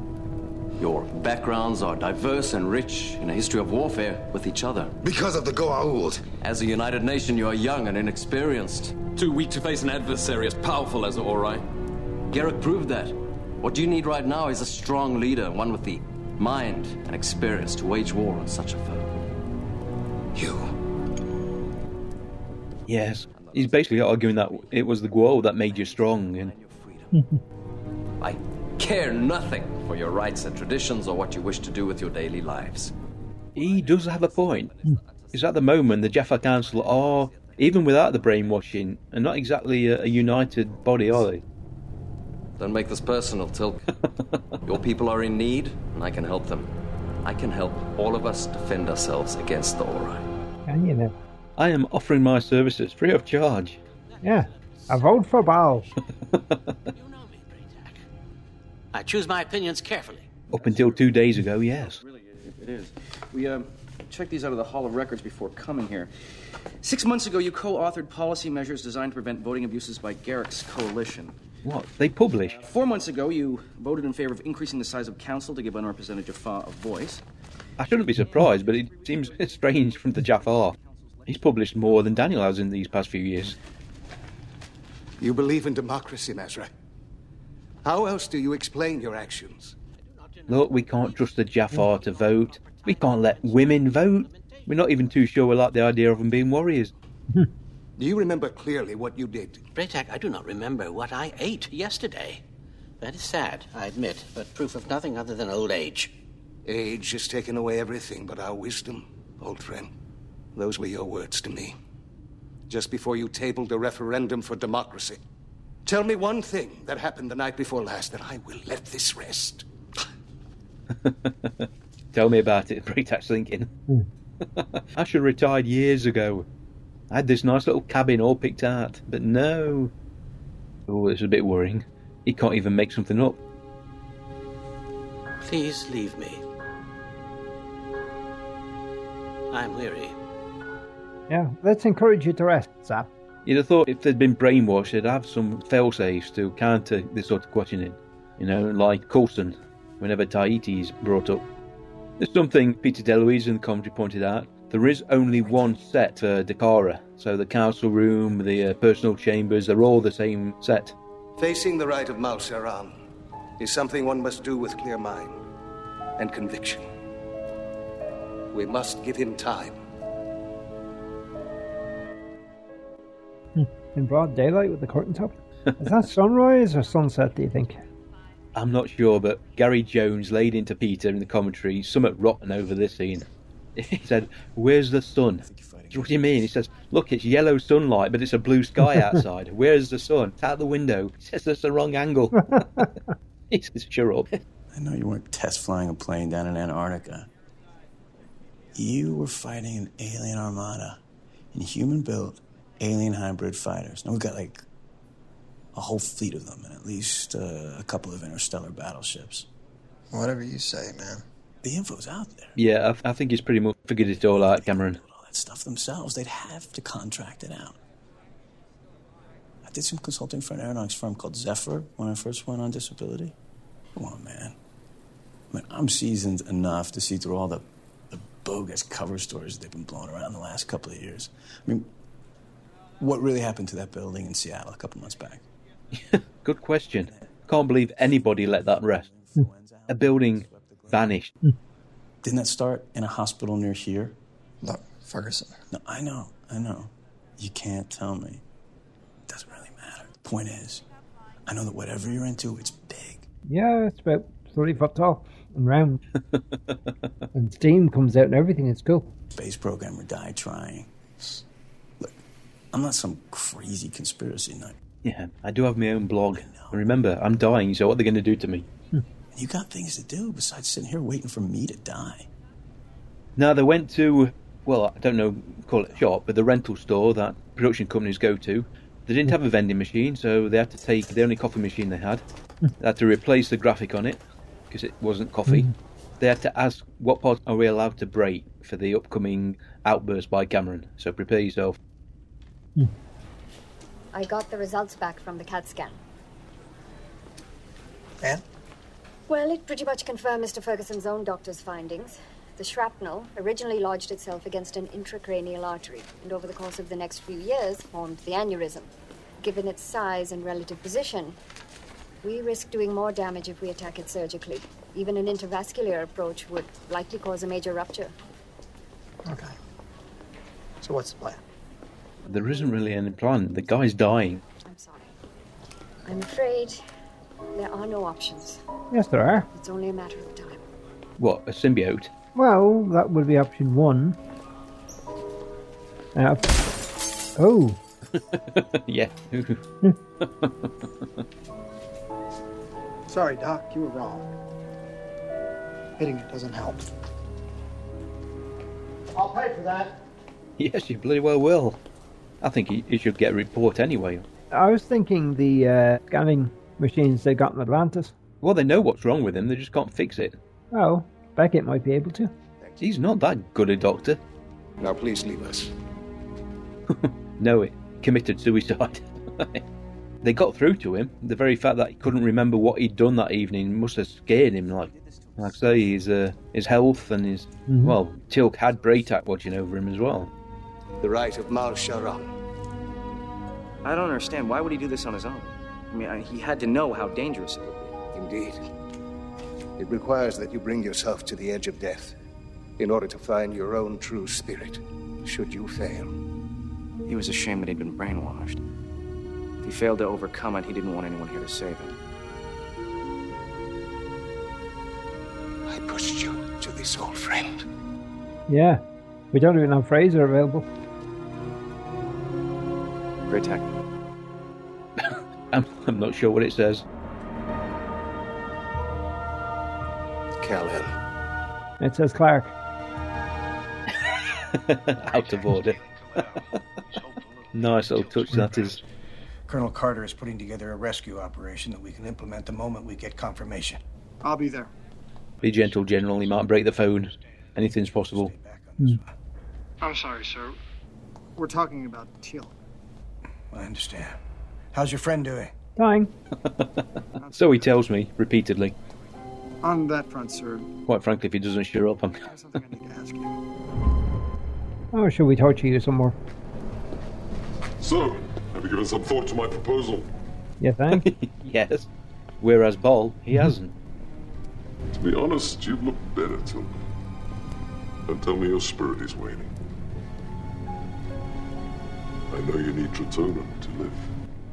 [0.81, 4.85] Your backgrounds are diverse and rich in a history of warfare with each other.
[5.03, 6.21] Because of the Goa'uld.
[6.43, 8.95] As a united nation, you are young and inexperienced.
[9.17, 11.59] Too weak to face an adversary as powerful as the Ori.
[12.31, 13.09] Gerak proved that.
[13.63, 15.99] What you need right now is a strong leader, one with the
[16.39, 20.33] mind and experience to wage war on such a foe.
[20.37, 20.76] You.
[22.87, 23.27] Yes.
[23.55, 26.37] He's basically arguing that it was the Goa'uld that made you strong.
[26.37, 26.53] And
[28.23, 28.37] I
[28.79, 32.11] care nothing for your rights and traditions or what you wish to do with your
[32.11, 32.93] daily lives.
[33.55, 34.71] he does have a point.
[35.25, 39.87] Because at the moment, the Jaffa Council are, even without the brainwashing, are not exactly
[39.89, 41.43] a, a united body, are they?
[42.59, 43.81] Don't make this personal, Teal'c.
[44.67, 46.67] your people are in need, and I can help them.
[47.25, 50.17] I can help all of us defend ourselves against the Ori.
[50.67, 51.13] Can you know?
[51.59, 53.79] I am offering my services free of charge.
[54.23, 54.45] Yeah.
[54.91, 55.85] I vote for Baal.
[58.95, 60.21] I choose my opinions carefully.
[60.53, 62.03] Up until two days ago, yes.
[62.05, 62.93] Really, it, it is.
[63.33, 63.65] We um,
[64.11, 66.09] checked these out of the Hall of Records before coming here.
[66.83, 71.33] Six months ago, you co-authored policy measures designed to prevent voting abuses by Gerak's coalition.
[71.65, 71.85] What?
[71.99, 72.57] They publish?
[72.63, 75.75] Four months ago, you voted in favor of increasing the size of council to give
[75.75, 77.23] unrepresented Jaffa a voice.
[77.79, 80.75] I shouldn't be surprised, but it seems strange from the Jaffa.
[81.27, 83.57] He's published more than Daniel has in these past few years.
[85.21, 86.69] You believe in democracy, Mazra.
[87.85, 89.77] How else do you explain your actions?
[90.49, 92.61] Look, we can't trust the Jaffa to vote.
[92.85, 94.27] We can't let women vote.
[94.67, 96.93] We're not even too sure we like the idea of them being warriors.
[97.35, 99.59] Do you remember clearly what you did?
[99.75, 102.43] Bra'tac, I do not remember what I ate yesterday.
[103.01, 106.13] That is sad, I admit, but proof of nothing other than old age.
[106.67, 109.07] Age has taken away everything but our wisdom,
[109.41, 109.89] old friend.
[110.57, 111.77] Those were your words to me.
[112.67, 115.19] Just before you tabled a referendum for democracy.
[115.85, 119.15] Tell me one thing that happened the night before last, and I will let this
[119.15, 119.65] rest.
[122.13, 123.35] Tell me about it, Bra'tac's hmm.
[123.35, 123.69] thinking.
[124.97, 126.47] I should have retired years ago.
[127.11, 129.91] I had this nice little cabin all picked out, but no.
[130.89, 131.85] Oh, it's a bit worrying.
[132.25, 133.37] He can't even make something up.
[135.43, 136.41] Please leave me.
[139.53, 140.16] I'm weary.
[141.31, 143.09] Yeah, let's encourage you to rest, Zap.
[143.45, 147.45] You'd have thought if they'd been brainwashed, they'd have some fail-safes to counter this sort
[147.45, 147.95] of questioning.
[148.39, 149.57] You know, like Coulson,
[149.99, 151.41] whenever Tahiti is brought up.
[152.19, 154.47] There's something Peter DeLuise in the commentary pointed out.
[154.71, 159.67] There is only one set for Dakara, so the council room, the uh, personal chambers,
[159.67, 160.93] they're all the same set.
[161.39, 162.93] Facing the rite of Mal Sharan
[163.61, 165.31] is something one must do with clear mind
[166.19, 166.83] and conviction.
[168.55, 169.75] We must give him time.
[173.97, 175.33] In broad daylight with the curtain top.
[175.67, 177.77] Is that sunrise or sunset, do you think?
[178.55, 182.75] I'm not sure, but Gary Jones laid into Peter in the commentary somewhat rotten over
[182.75, 183.23] this scene.
[183.75, 185.43] He said, Where's the sun?
[185.95, 186.43] What do you mean?
[186.43, 189.53] He says, Look, it's yellow sunlight, but it's a blue sky outside.
[189.53, 190.33] Where's the sun?
[190.35, 191.11] It's out the window.
[191.19, 192.33] He says, That's the wrong angle.
[193.51, 194.29] he says, Sure up.
[194.33, 197.29] I know you weren't test flying a plane down in Antarctica.
[198.75, 200.99] You were fighting an alien armada
[201.55, 202.41] in human built
[202.81, 204.05] alien hybrid fighters.
[204.05, 204.61] Now we've got like
[205.77, 209.47] a whole fleet of them and at least uh, a couple of interstellar battleships.
[210.11, 211.23] Whatever you say, man.
[211.63, 212.49] The info's out there.
[212.55, 215.01] Yeah, I, I think he's pretty much figured it all out, Cameron.
[215.11, 217.75] All that stuff themselves, they'd have to contract it out.
[219.67, 222.71] I did some consulting for an aeronautics firm called Zephyr when I first went on
[222.71, 223.33] disability.
[223.95, 224.55] Come on, man.
[225.53, 227.61] I mean, I'm seasoned enough to see through all the,
[228.11, 231.31] the bogus cover stories they've been blowing around the last couple of years.
[231.67, 231.85] I mean,
[233.01, 235.41] what really happened to that building in Seattle a couple months back?
[236.45, 237.11] Good question.
[237.49, 239.11] Can't believe anybody let that rest.
[239.89, 240.47] A building
[240.89, 241.35] vanished.
[242.23, 244.13] Didn't that start in a hospital near here?
[244.63, 245.49] Look, Ferguson.
[245.71, 246.89] No, I know, I know.
[247.39, 248.41] You can't tell me.
[249.23, 250.09] It doesn't really matter.
[250.13, 250.83] The point is,
[251.47, 253.29] I know that whatever you're into, it's big.
[253.49, 256.01] Yeah, it's about 30 foot tall and round.
[257.35, 258.69] and steam comes out and everything.
[258.69, 259.13] It's cool.
[259.29, 260.87] Space programmer died trying.
[261.19, 261.46] Look,
[262.77, 264.75] I'm not some crazy conspiracy nut.
[265.03, 266.37] Yeah, I do have my own blog.
[266.37, 268.67] And remember, I'm dying, so what are they going to do to me?
[268.91, 268.99] Hmm.
[269.35, 272.27] You got things to do besides sitting here waiting for me to die.
[273.35, 274.31] Now they went to,
[274.67, 275.35] well, I don't know,
[275.67, 278.63] call it a shop, but the rental store that production companies go to.
[279.07, 281.89] They didn't have a vending machine, so they had to take the only coffee machine
[281.89, 282.21] they had.
[282.61, 282.67] Hmm.
[282.79, 284.19] They had to replace the graphic on it
[284.69, 285.63] because it wasn't coffee.
[285.63, 285.71] Hmm.
[286.19, 290.29] They had to ask what part are we allowed to break for the upcoming outburst
[290.29, 290.85] by Cameron.
[290.99, 291.79] So prepare yourself.
[294.13, 295.91] I got the results back from the CAT scan.
[298.23, 298.43] And?
[299.29, 300.63] Well, it pretty much confirmed Mr.
[300.63, 302.19] Ferguson's own doctor's findings.
[302.57, 306.97] The shrapnel originally lodged itself against an intracranial artery, and over the course of the
[306.97, 308.83] next few years formed the aneurysm.
[309.43, 311.35] Given its size and relative position,
[312.25, 314.61] we risk doing more damage if we attack it surgically.
[314.95, 318.11] Even an intervascular approach would likely cause a major rupture.
[319.29, 319.53] Okay.
[320.81, 321.37] So what's the plan?
[322.29, 323.55] There isn't really any plan.
[323.55, 324.43] The guy's dying.
[324.67, 325.01] I'm sorry.
[326.09, 326.75] I'm afraid
[327.57, 328.59] there are no options.
[328.93, 329.47] Yes, there are.
[329.57, 330.59] It's only a matter of time.
[331.19, 332.09] What, a symbiote?
[332.35, 334.17] Well, that would be option one.
[336.17, 336.35] Uh,
[337.39, 337.75] oh.
[338.87, 339.09] yeah.
[343.07, 344.21] Sorry, Doc, you were wrong.
[345.99, 346.77] Hitting it doesn't help.
[349.17, 350.01] I'll pay for that.
[350.59, 351.75] yes, you bloody well will.
[352.47, 354.21] I think he, he should get a report anyway.
[354.53, 358.13] I was thinking the uh, scanning machines they got in Atlantis.
[358.41, 360.35] Well, they know what's wrong with him, they just can't fix it.
[360.73, 361.03] Oh,
[361.35, 362.31] Beckett might be able to.
[362.79, 364.17] He's not that good a doctor.
[364.79, 365.71] Now, please leave us.
[367.41, 369.01] No, it committed suicide.
[370.23, 371.11] they got through to him.
[371.25, 374.55] The very fact that he couldn't remember what he'd done that evening must have scared
[374.55, 374.71] him.
[374.71, 374.91] Like,
[375.37, 377.83] like I say, his uh, his health and his Mhm.
[377.83, 380.31] well, Teal'c had Bra'tac watching over him as well.
[381.03, 382.37] The rite of Mal Sharan.
[383.85, 384.49] I don't understand.
[384.49, 385.41] Why would he do this on his own?
[385.91, 388.37] I mean, I, he had to know how dangerous it would be.
[388.37, 388.55] Indeed.
[389.79, 392.15] It requires that you bring yourself to the edge of death
[392.79, 394.79] in order to find your own true spirit,
[395.25, 396.07] should you fail.
[397.07, 398.59] He was ashamed that he'd been brainwashed.
[399.61, 401.97] If he failed to overcome it, he didn't want anyone here to save him.
[405.69, 407.65] I pushed you to this old friend.
[408.49, 408.81] Yeah.
[409.37, 410.63] We don't even have Fraiser available.
[413.29, 413.61] Great tech.
[415.53, 416.85] I'm, I'm not sure what it says.
[420.43, 421.85] Callahan.
[421.85, 422.47] It says Clark.
[425.15, 425.77] Out of order.
[427.53, 428.83] nice little touch that is.
[429.49, 432.97] Colonel Carter is putting together a rescue operation that we can implement the moment we
[432.97, 433.83] get confirmation.
[434.23, 434.69] I'll be there.
[435.43, 436.21] Be gentle, General.
[436.21, 437.13] He might break the phone.
[437.55, 438.33] Anything's possible.
[438.79, 438.95] Hmm.
[439.81, 440.53] I'm sorry, sir.
[441.37, 442.47] We're talking about Teal'c.
[443.53, 444.15] I understand.
[444.73, 445.49] How's your friend doing?
[445.77, 446.13] Dying.
[447.33, 448.73] So he tells me repeatedly.
[449.63, 452.13] On that front, sir, Quite frankly, if he doesn't shut up, I'm.
[452.13, 454.39] there's something I need to ask you.
[454.93, 456.15] Oh, should we torture you some more?
[457.81, 458.17] So,
[458.55, 460.05] have you given some thought to my proposal?
[460.61, 461.31] You think?
[461.45, 461.89] yes.
[462.41, 463.43] Whereas Ba'al, he mm-hmm.
[463.43, 463.73] hasn't.
[464.95, 466.65] To be honest, you look better, Teal'c.
[468.07, 469.46] Don't tell me your spirit is waning.
[472.35, 473.93] I know you need Tritonin to live.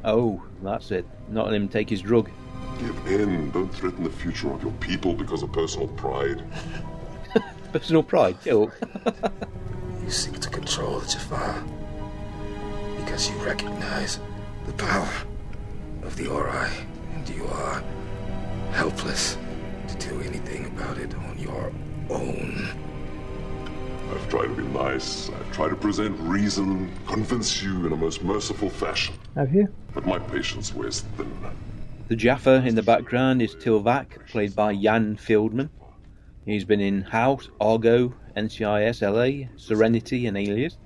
[0.04, 1.06] Oh, that's it.
[1.28, 2.30] Not let him take his drug.
[2.78, 3.50] Give in.
[3.50, 6.44] Don't threaten the future of your people because of personal pride.
[7.72, 8.72] Personal pride, Teal'c.
[10.04, 11.64] You seek to control the Jaffa
[12.98, 14.20] because you recognize
[14.66, 15.08] the power
[16.02, 16.68] of the Ori,
[17.14, 17.82] and you are
[18.72, 19.38] helpless
[19.88, 21.72] to do anything about it on your
[22.10, 22.68] own.
[24.10, 25.30] I've tried to be nice.
[25.30, 29.14] I've tried to present reason, convince you in a most merciful fashion.
[29.34, 29.68] Have you?
[29.92, 31.32] But my patience wears thin.
[32.08, 35.70] The Jaffa in the background is Tilvak, played by Jan Fieldman.
[36.44, 40.76] He's been in House, Argo, NCIS LA, Serenity, and Alias.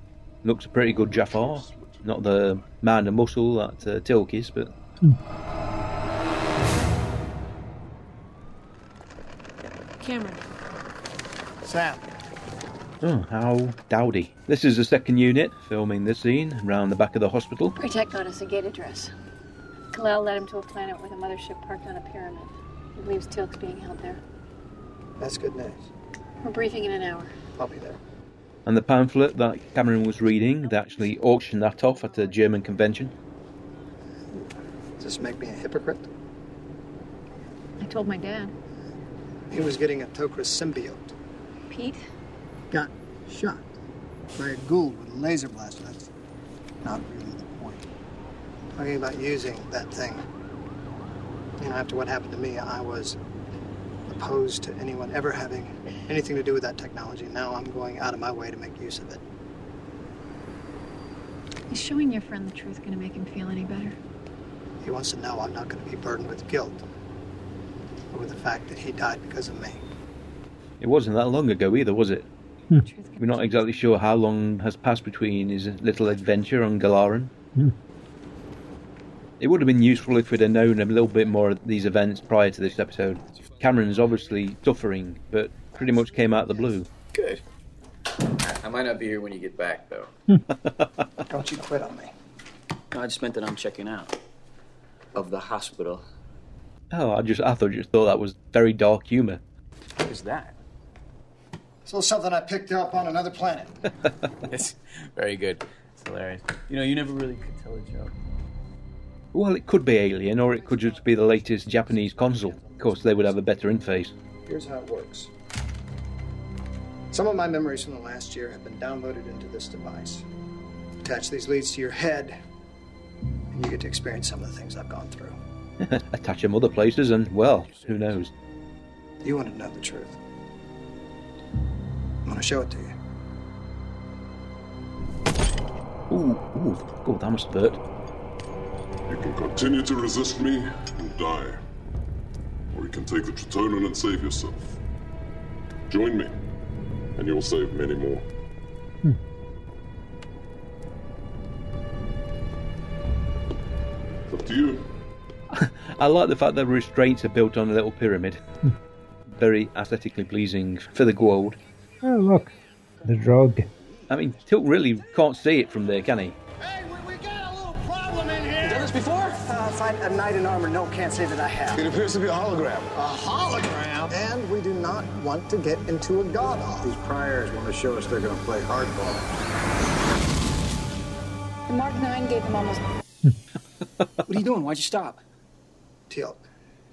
[0.45, 1.61] Looks a pretty good Jaffa.
[2.05, 4.73] Not the man of muscle that uh, Teal'c is, but
[10.01, 10.35] Cameron.
[11.65, 11.99] Sam.
[13.01, 13.55] Oh, how
[13.89, 14.35] dowdy.
[14.49, 17.71] This is the second unit filming this scene round the back of the hospital.
[17.71, 19.11] Protect got us a gate address.
[19.93, 22.43] Ka'lel led him to a planet with a mothership parked on a pyramid.
[22.97, 24.17] He believes Teal'c's being held there.
[25.21, 25.71] That's good news.
[26.45, 27.25] We're briefing in an hour.
[27.61, 27.95] I'll be there.
[28.67, 32.63] And the pamphlet that Cameron was reading, they actually auctioned that off at a German
[32.63, 33.11] convention.
[34.97, 35.99] Does this make me a hypocrite?
[37.81, 38.51] I told my dad.
[39.53, 40.97] He was getting a Tokras symbiote.
[41.71, 41.95] Pete?
[42.71, 42.91] Got
[43.31, 43.57] shot
[44.39, 45.83] by a Goa'uld with a laser blaster.
[45.85, 46.11] That's
[46.85, 47.87] not really the point.
[48.77, 50.21] Talking about using that thing.
[51.63, 53.17] You know, after what happened to me, I was
[54.11, 55.67] opposed to anyone ever having
[56.11, 57.25] anything to do with that technology.
[57.25, 59.21] Now I'm going out of my way to make use of it.
[61.73, 63.93] Is showing your friend the truth going to make him feel any better?
[64.85, 66.83] He wants to know I'm not going to be burdened with guilt
[68.13, 69.71] or with the fact that he died because of me.
[70.81, 72.25] It wasn't that long ago either, was it?
[72.71, 77.29] We're not exactly sure how long has passed between his little adventure on Galaran.
[77.55, 77.71] Hmm.
[79.41, 81.87] It would have been useful if we'd have known a little bit more of these
[81.87, 83.19] events prior to this episode.
[83.61, 86.85] Cameron's obviously suffering, but pretty much came out of the blue.
[87.13, 87.41] Good.
[88.65, 90.07] I might not be here when you get back, though.
[91.29, 92.05] Don't you quit on me.
[92.93, 94.19] I just meant that I'm checking out
[95.15, 96.03] of the hospital.
[96.93, 99.41] Oh, I just I thought you just thought that was very dark humour.
[99.97, 100.55] What is that?
[101.89, 103.67] It's a little something I picked up on another planet.
[104.53, 104.77] it's
[105.17, 105.65] very good.
[105.95, 106.43] It's hilarious.
[106.69, 108.13] You know, you never really could tell a joke.
[109.33, 112.53] Well, it could be Alien, or it could just be the latest Japanese console.
[112.53, 114.11] Of course, they would have a better interface.
[114.47, 115.29] Here's how it works.
[117.11, 120.23] Some of my memories from the last year have been downloaded into this device.
[121.01, 122.37] Attach these leads to your head,
[123.23, 125.33] and you get to experience some of the things I've gone through.
[126.13, 128.31] Attach them other places, and well, who knows?
[129.25, 130.05] You want to know the truth.
[132.29, 132.93] I'm going to show it to you.
[136.13, 137.73] Ooh, ooh, oh, that must hurt.
[139.09, 140.63] You can continue to resist me
[140.99, 141.55] and die.
[142.77, 144.53] Or you can take the Tritonin and save yourself.
[145.89, 146.27] Join me,
[147.17, 148.21] and you'll save many more.
[154.27, 154.85] It's up to you.
[155.99, 158.35] I like the fact that restraints are built on a little pyramid.
[158.35, 158.69] Hmm.
[159.39, 161.55] Very aesthetically pleasing for the Goa'uld.
[162.03, 162.53] Oh, look.
[163.05, 163.63] The drug.
[164.11, 166.33] I mean, Teal'c really can't see it from there, can he?
[166.61, 169.15] Hey, we, we got a little problem in You done this before?
[169.15, 170.69] Uh, fight a knight in armor.
[170.69, 171.79] No, can't say that I have.
[171.79, 172.77] It appears to be a hologram.
[172.77, 174.13] A hologram?
[174.13, 176.85] And we do not want to get into a god off.
[176.85, 179.15] These priors want to show us they're going to play hardball.
[181.69, 182.81] The Mark 9 gave them almost.
[183.97, 184.63] What are you doing?
[184.63, 185.19] Why'd you stop?
[186.11, 186.37] Teal'c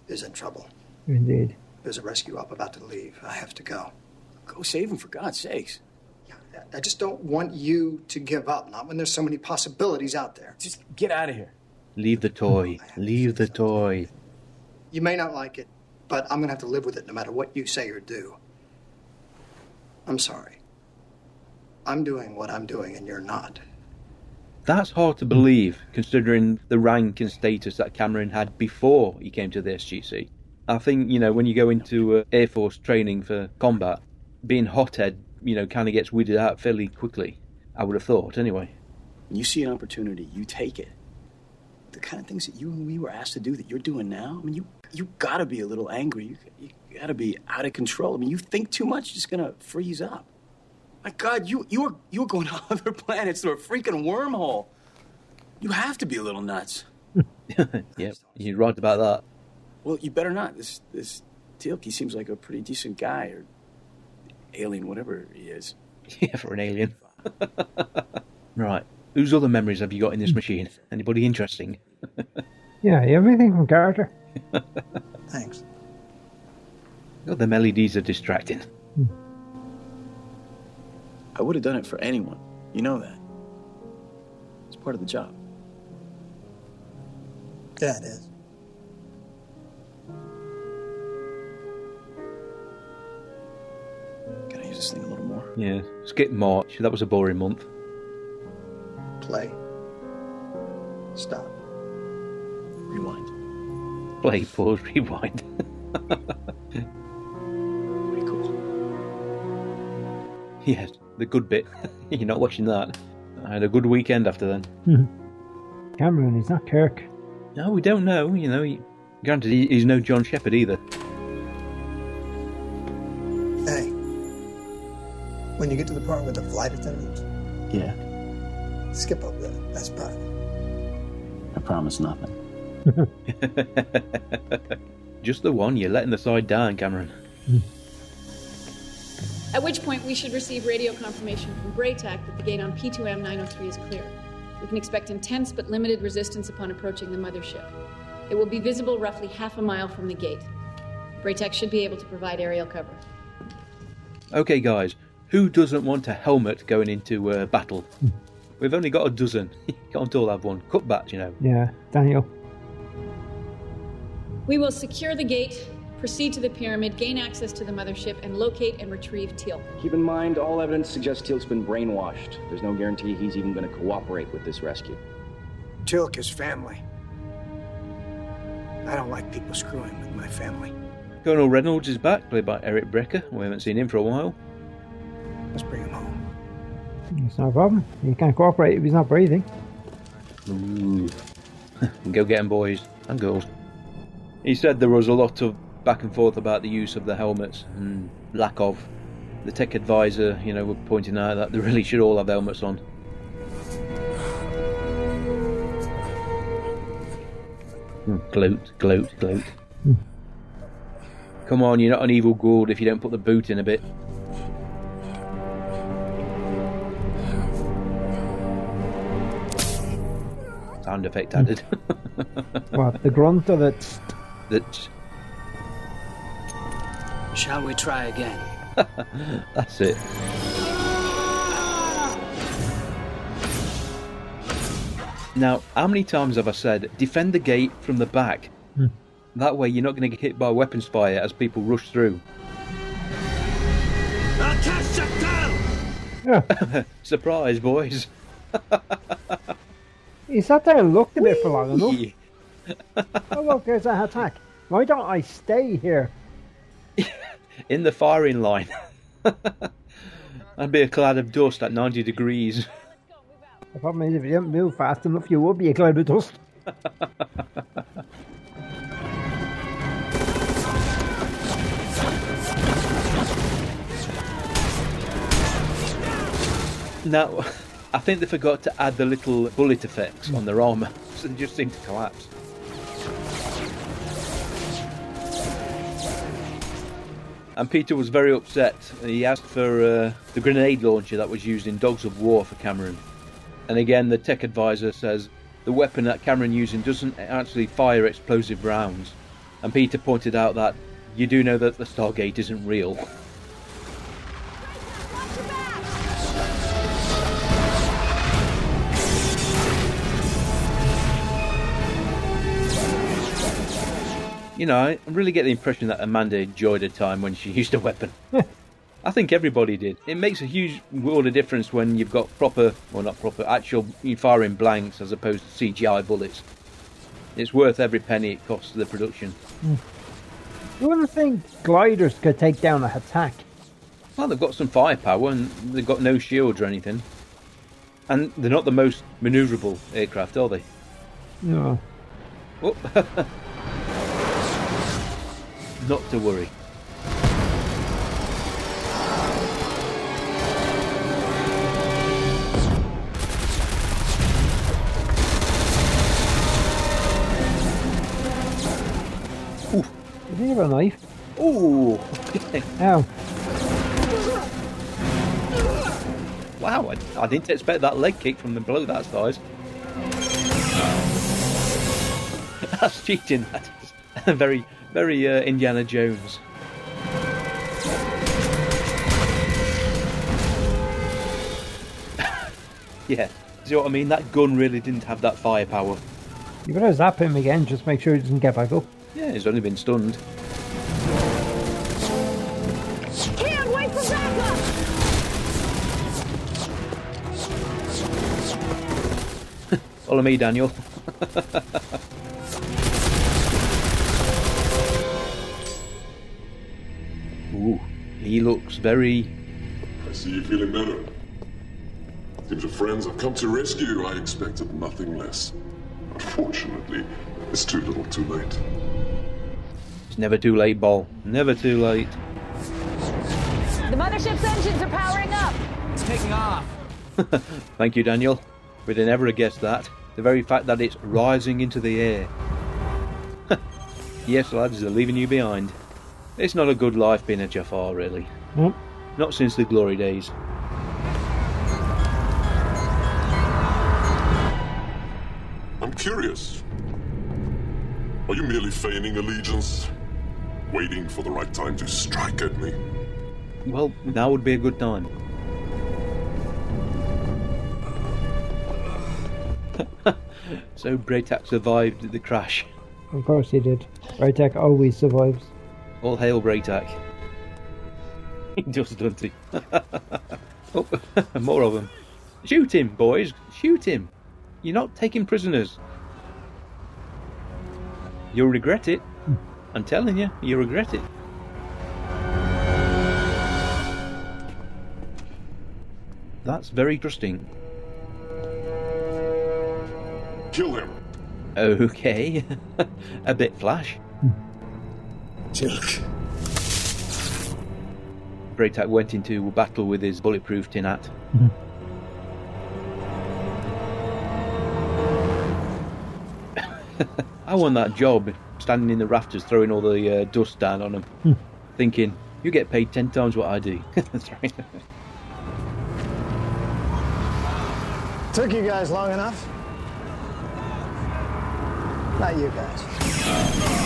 [0.07, 0.67] is in trouble.
[1.07, 1.55] Indeed.
[1.83, 3.19] There's a rescue op about to leave.
[3.21, 3.91] I have to go.
[4.45, 5.79] Go save him, for God's sakes.
[6.73, 10.35] I just don't want you to give up, not when there's so many possibilities out
[10.35, 10.55] there.
[10.59, 11.53] Just get out of here.
[11.95, 12.79] Leave the toy.
[12.97, 14.07] Leave the toy.
[14.91, 15.67] You may not like it,
[16.07, 17.99] but I'm going to have to live with it no matter what you say or
[17.99, 18.35] do.
[20.07, 20.59] I'm sorry.
[21.85, 23.59] I'm doing what I'm doing, and you're not.
[24.65, 29.51] That's hard to believe, considering the rank and status that Cameron had before he came
[29.51, 30.27] to the SGC.
[30.67, 34.01] I think, you know, when you go into uh, Air Force training for combat,
[34.45, 37.39] being hothead, you know, kind of gets weeded out fairly quickly.
[37.75, 38.69] I would have thought, anyway.
[39.29, 40.89] When you see an opportunity, you take it.
[41.91, 44.09] The kind of things that you and we were asked to do that you're doing
[44.09, 46.25] now, I mean, you you gotta be a little angry.
[46.25, 48.13] You, you gotta be out of control.
[48.13, 50.25] I mean, you think too much, you're just gonna freeze up.
[51.03, 54.67] My God, you you were you were going to other planets through a freaking wormhole.
[55.61, 56.85] You have to be a little nuts.
[57.97, 59.23] yep, you're right about that.
[59.83, 60.57] Well, you better not.
[60.57, 61.23] This this
[61.59, 63.45] Teal'c, seems like a pretty decent guy, or
[64.57, 65.75] alien, whatever he is.
[66.19, 66.93] Yeah, for an alien.
[68.55, 68.83] right.
[69.15, 70.69] Whose other memories have you got in this machine?
[70.91, 71.79] Anybody interesting?
[72.83, 74.11] Yeah, everything from Carter.
[75.29, 75.63] Thanks.
[77.25, 78.61] God, them LEDs are distracting.
[81.35, 82.37] I would have done it for anyone.
[82.73, 83.17] You know that.
[84.67, 85.33] It's part of the job.
[87.81, 88.29] Yeah, it is.
[94.75, 95.53] Can I this thing a little more?
[95.55, 95.81] Yeah.
[96.03, 96.77] Skip March.
[96.79, 97.65] That was a boring month.
[99.21, 99.49] Play.
[101.13, 101.47] Stop.
[102.89, 104.21] Rewind.
[104.21, 105.41] Play, pause, rewind.
[108.09, 108.51] Pretty cool.
[110.65, 111.65] yes, the good bit.
[112.09, 112.97] You're not watching that.
[113.45, 114.63] I had a good weekend after then.
[114.83, 115.05] Hmm.
[115.97, 117.01] Cameron, he's not Kirk.
[117.55, 118.33] No, we don't know.
[118.33, 118.81] You know, he,
[119.23, 120.77] granted, he, he's no John Sheppard either.
[125.65, 127.23] When you get to the part with the flight attendants,
[127.73, 127.91] Yeah,
[128.93, 129.73] skip over that.
[129.73, 130.19] That's private.
[131.55, 132.29] I promise nothing.
[135.23, 135.75] Just the one.
[135.75, 137.11] You're letting the side down, Cameron.
[139.55, 143.21] At which point, we should receive radio confirmation from Bra'tac that the gate on P2M
[143.23, 144.03] 903 is clear.
[144.61, 147.67] We can expect intense but limited resistance upon approaching the mothership.
[148.29, 150.43] It will be visible roughly half a mile from the gate.
[151.23, 152.95] Bra'tac should be able to provide aerial cover.
[154.31, 154.95] Okay, guys.
[155.29, 157.83] Who doesn't want a helmet going into uh, battle?
[158.59, 159.49] We've only got a dozen.
[159.67, 160.61] You can't all have one.
[160.69, 161.33] Cutbacks, you know.
[161.39, 162.27] Yeah, Daniel.
[164.45, 165.67] We will secure the gate,
[165.99, 169.61] proceed to the pyramid, gain access to the mothership, and locate and retrieve Teal'c.
[169.81, 172.37] Keep in mind, all evidence suggests Teal'c's been brainwashed.
[172.49, 174.97] There's no guarantee he's even going to cooperate with this rescue.
[175.85, 176.81] Teal'c is family.
[178.85, 180.73] I don't like people screwing with my family.
[181.23, 183.23] Colonel Reynolds is back, played by Eric Breker.
[183.31, 184.35] We haven't seen him for a while.
[185.55, 186.35] Let's bring him home.
[187.25, 187.85] It's no problem.
[188.03, 189.41] He can't cooperate if he's not breathing.
[190.49, 191.07] Ooh.
[192.11, 193.45] Go get him, boys and girls.
[194.43, 197.15] He said there was a lot of back and forth about the use of the
[197.15, 198.85] helmets and lack of.
[199.45, 202.61] The tech advisor, you know, were pointing out that they really should all have helmets
[202.61, 202.75] on.
[208.03, 209.43] Hmm, Gloat, gloat, gloat.
[211.47, 213.63] Come on, you're not an evil Goa'uld if you don't put the boot in a
[213.63, 213.81] bit.
[220.95, 221.61] Sound effect added.
[222.69, 223.99] What, the grunt of it?
[224.49, 224.87] That's
[227.35, 228.39] Shall we try again?
[229.53, 229.97] that's it.
[235.35, 238.49] Now, how many times have I said defend the gate from the back?
[238.75, 238.87] Hmm.
[239.35, 242.21] That way, you're not going to get hit by weapons fire as people rush through.
[247.03, 248.07] Surprise, boys!
[250.27, 252.13] He sat there and looked at it for long enough.
[253.31, 254.35] oh, look, there's an attack.
[254.69, 256.09] Why don't I stay here?
[257.69, 258.67] In the firing line.
[260.57, 262.67] I'd be a cloud of dust at 90 degrees.
[263.73, 266.05] The problem is, if you didn't move fast enough, you would be a cloud of
[266.05, 266.33] dust.
[277.05, 277.45] Now,
[277.95, 281.35] I think they forgot to add the little bullet effects on their armour, so they
[281.35, 282.27] just seem to collapse.
[287.55, 288.75] And Peter was very upset.
[289.01, 292.55] He asked for uh, the grenade launcher that was used in Dogs of War for
[292.55, 292.97] Cameron.
[293.69, 295.29] And again, the tech advisor says
[295.63, 299.13] the weapon that Cameron using doesn't actually fire explosive rounds.
[299.63, 300.75] And Peter pointed out that
[301.15, 302.99] you do know that the Stargate isn't real.
[314.57, 317.73] You know, I really get the impression that Amanda enjoyed her time when she used
[317.73, 318.11] a weapon.
[319.03, 319.97] I think everybody did.
[320.07, 323.85] It makes a huge world of difference when you've got proper, or not proper, actual
[324.17, 326.41] firing blanks as opposed to CGI bullets.
[327.35, 329.31] It's worth every penny it costs to the production.
[329.61, 329.75] Hmm.
[330.79, 333.33] You wouldn't think gliders could take down a attack.
[334.17, 337.03] Well, they've got some firepower and they've got no shields or anything.
[338.07, 340.63] And they're not the most manoeuvrable aircraft, are they?
[341.41, 341.79] No.
[342.63, 342.75] Oh.
[345.87, 346.49] not to worry.
[360.35, 360.97] Did he have a knife?
[361.39, 361.95] Ooh.
[362.81, 363.05] Ow.
[366.59, 369.39] Wow, I, I didn't expect that leg kick from the bloke that size.
[372.81, 373.45] That's cheating.
[373.51, 373.93] That is
[374.35, 374.65] very,
[374.95, 376.39] very uh, Indiana Jones.
[383.09, 383.27] yeah,
[383.65, 384.07] see what I mean?
[384.07, 385.97] That gun really didn't have that firepower.
[386.65, 388.85] You better zap him again, just make sure he doesn't get back up.
[389.13, 390.17] Yeah, he's only been stunned.
[393.35, 394.57] Can't wait for backup!
[400.05, 400.71] Follow me, Daniel.
[407.65, 407.79] Ooh,
[408.19, 409.27] he looks very.
[410.07, 411.03] I see you feeling better.
[412.47, 414.05] Seems your friends have come to rescue you.
[414.05, 415.51] I expected nothing less.
[416.13, 417.03] Unfortunately,
[417.51, 418.59] it's too little too late.
[420.07, 421.07] It's never too late, Ba'al.
[421.23, 422.11] Never too late.
[423.89, 425.53] The mothership's engines are powering up.
[425.93, 426.65] It's taking off.
[427.79, 428.39] Thank you, Daniel.
[428.85, 429.89] We'd have never have guessed that.
[430.17, 432.27] The very fact that it's rising into the air.
[434.27, 435.71] yes, lads, they're leaving you behind.
[436.37, 438.27] It's not a good life being a Jaffa, really.
[438.57, 438.75] Nope.
[439.17, 440.31] Not since the glory days.
[445.81, 446.61] I'm curious.
[448.27, 449.87] Are you merely feigning allegiance?
[450.73, 452.73] Waiting for the right time to strike at me?
[453.65, 455.07] Well, now would be a good time.
[460.75, 462.65] so Bra'tac survived the crash.
[463.13, 463.85] Of course he did.
[464.17, 465.45] Bra'tac always survives.
[466.05, 466.87] All hail Bra'tac.
[468.55, 469.31] He does, doesn't he?
[470.75, 470.87] oh,
[471.39, 471.89] more of them.
[472.43, 473.33] Shoot him, boys!
[473.51, 474.07] Shoot him!
[474.61, 475.79] You're not taking prisoners.
[478.35, 478.99] You'll regret it.
[478.99, 479.33] Hmm.
[479.73, 481.01] I'm telling you, you'll regret it.
[486.43, 487.43] That's very trusting.
[490.53, 490.91] Kill him.
[491.57, 492.45] Okay.
[493.25, 493.97] a bit flash.
[495.55, 496.03] Teal'c.
[498.57, 501.09] Bra'tac went into battle with his bulletproof tin hat.
[507.47, 510.91] I won that job, standing in the rafters throwing all the uh, dust down on
[510.91, 511.37] them,
[511.77, 513.81] thinking, you get paid ten times what I do.
[513.95, 514.51] That's right.
[518.33, 519.47] Took you guys long enough?
[522.19, 523.84] Not you guys.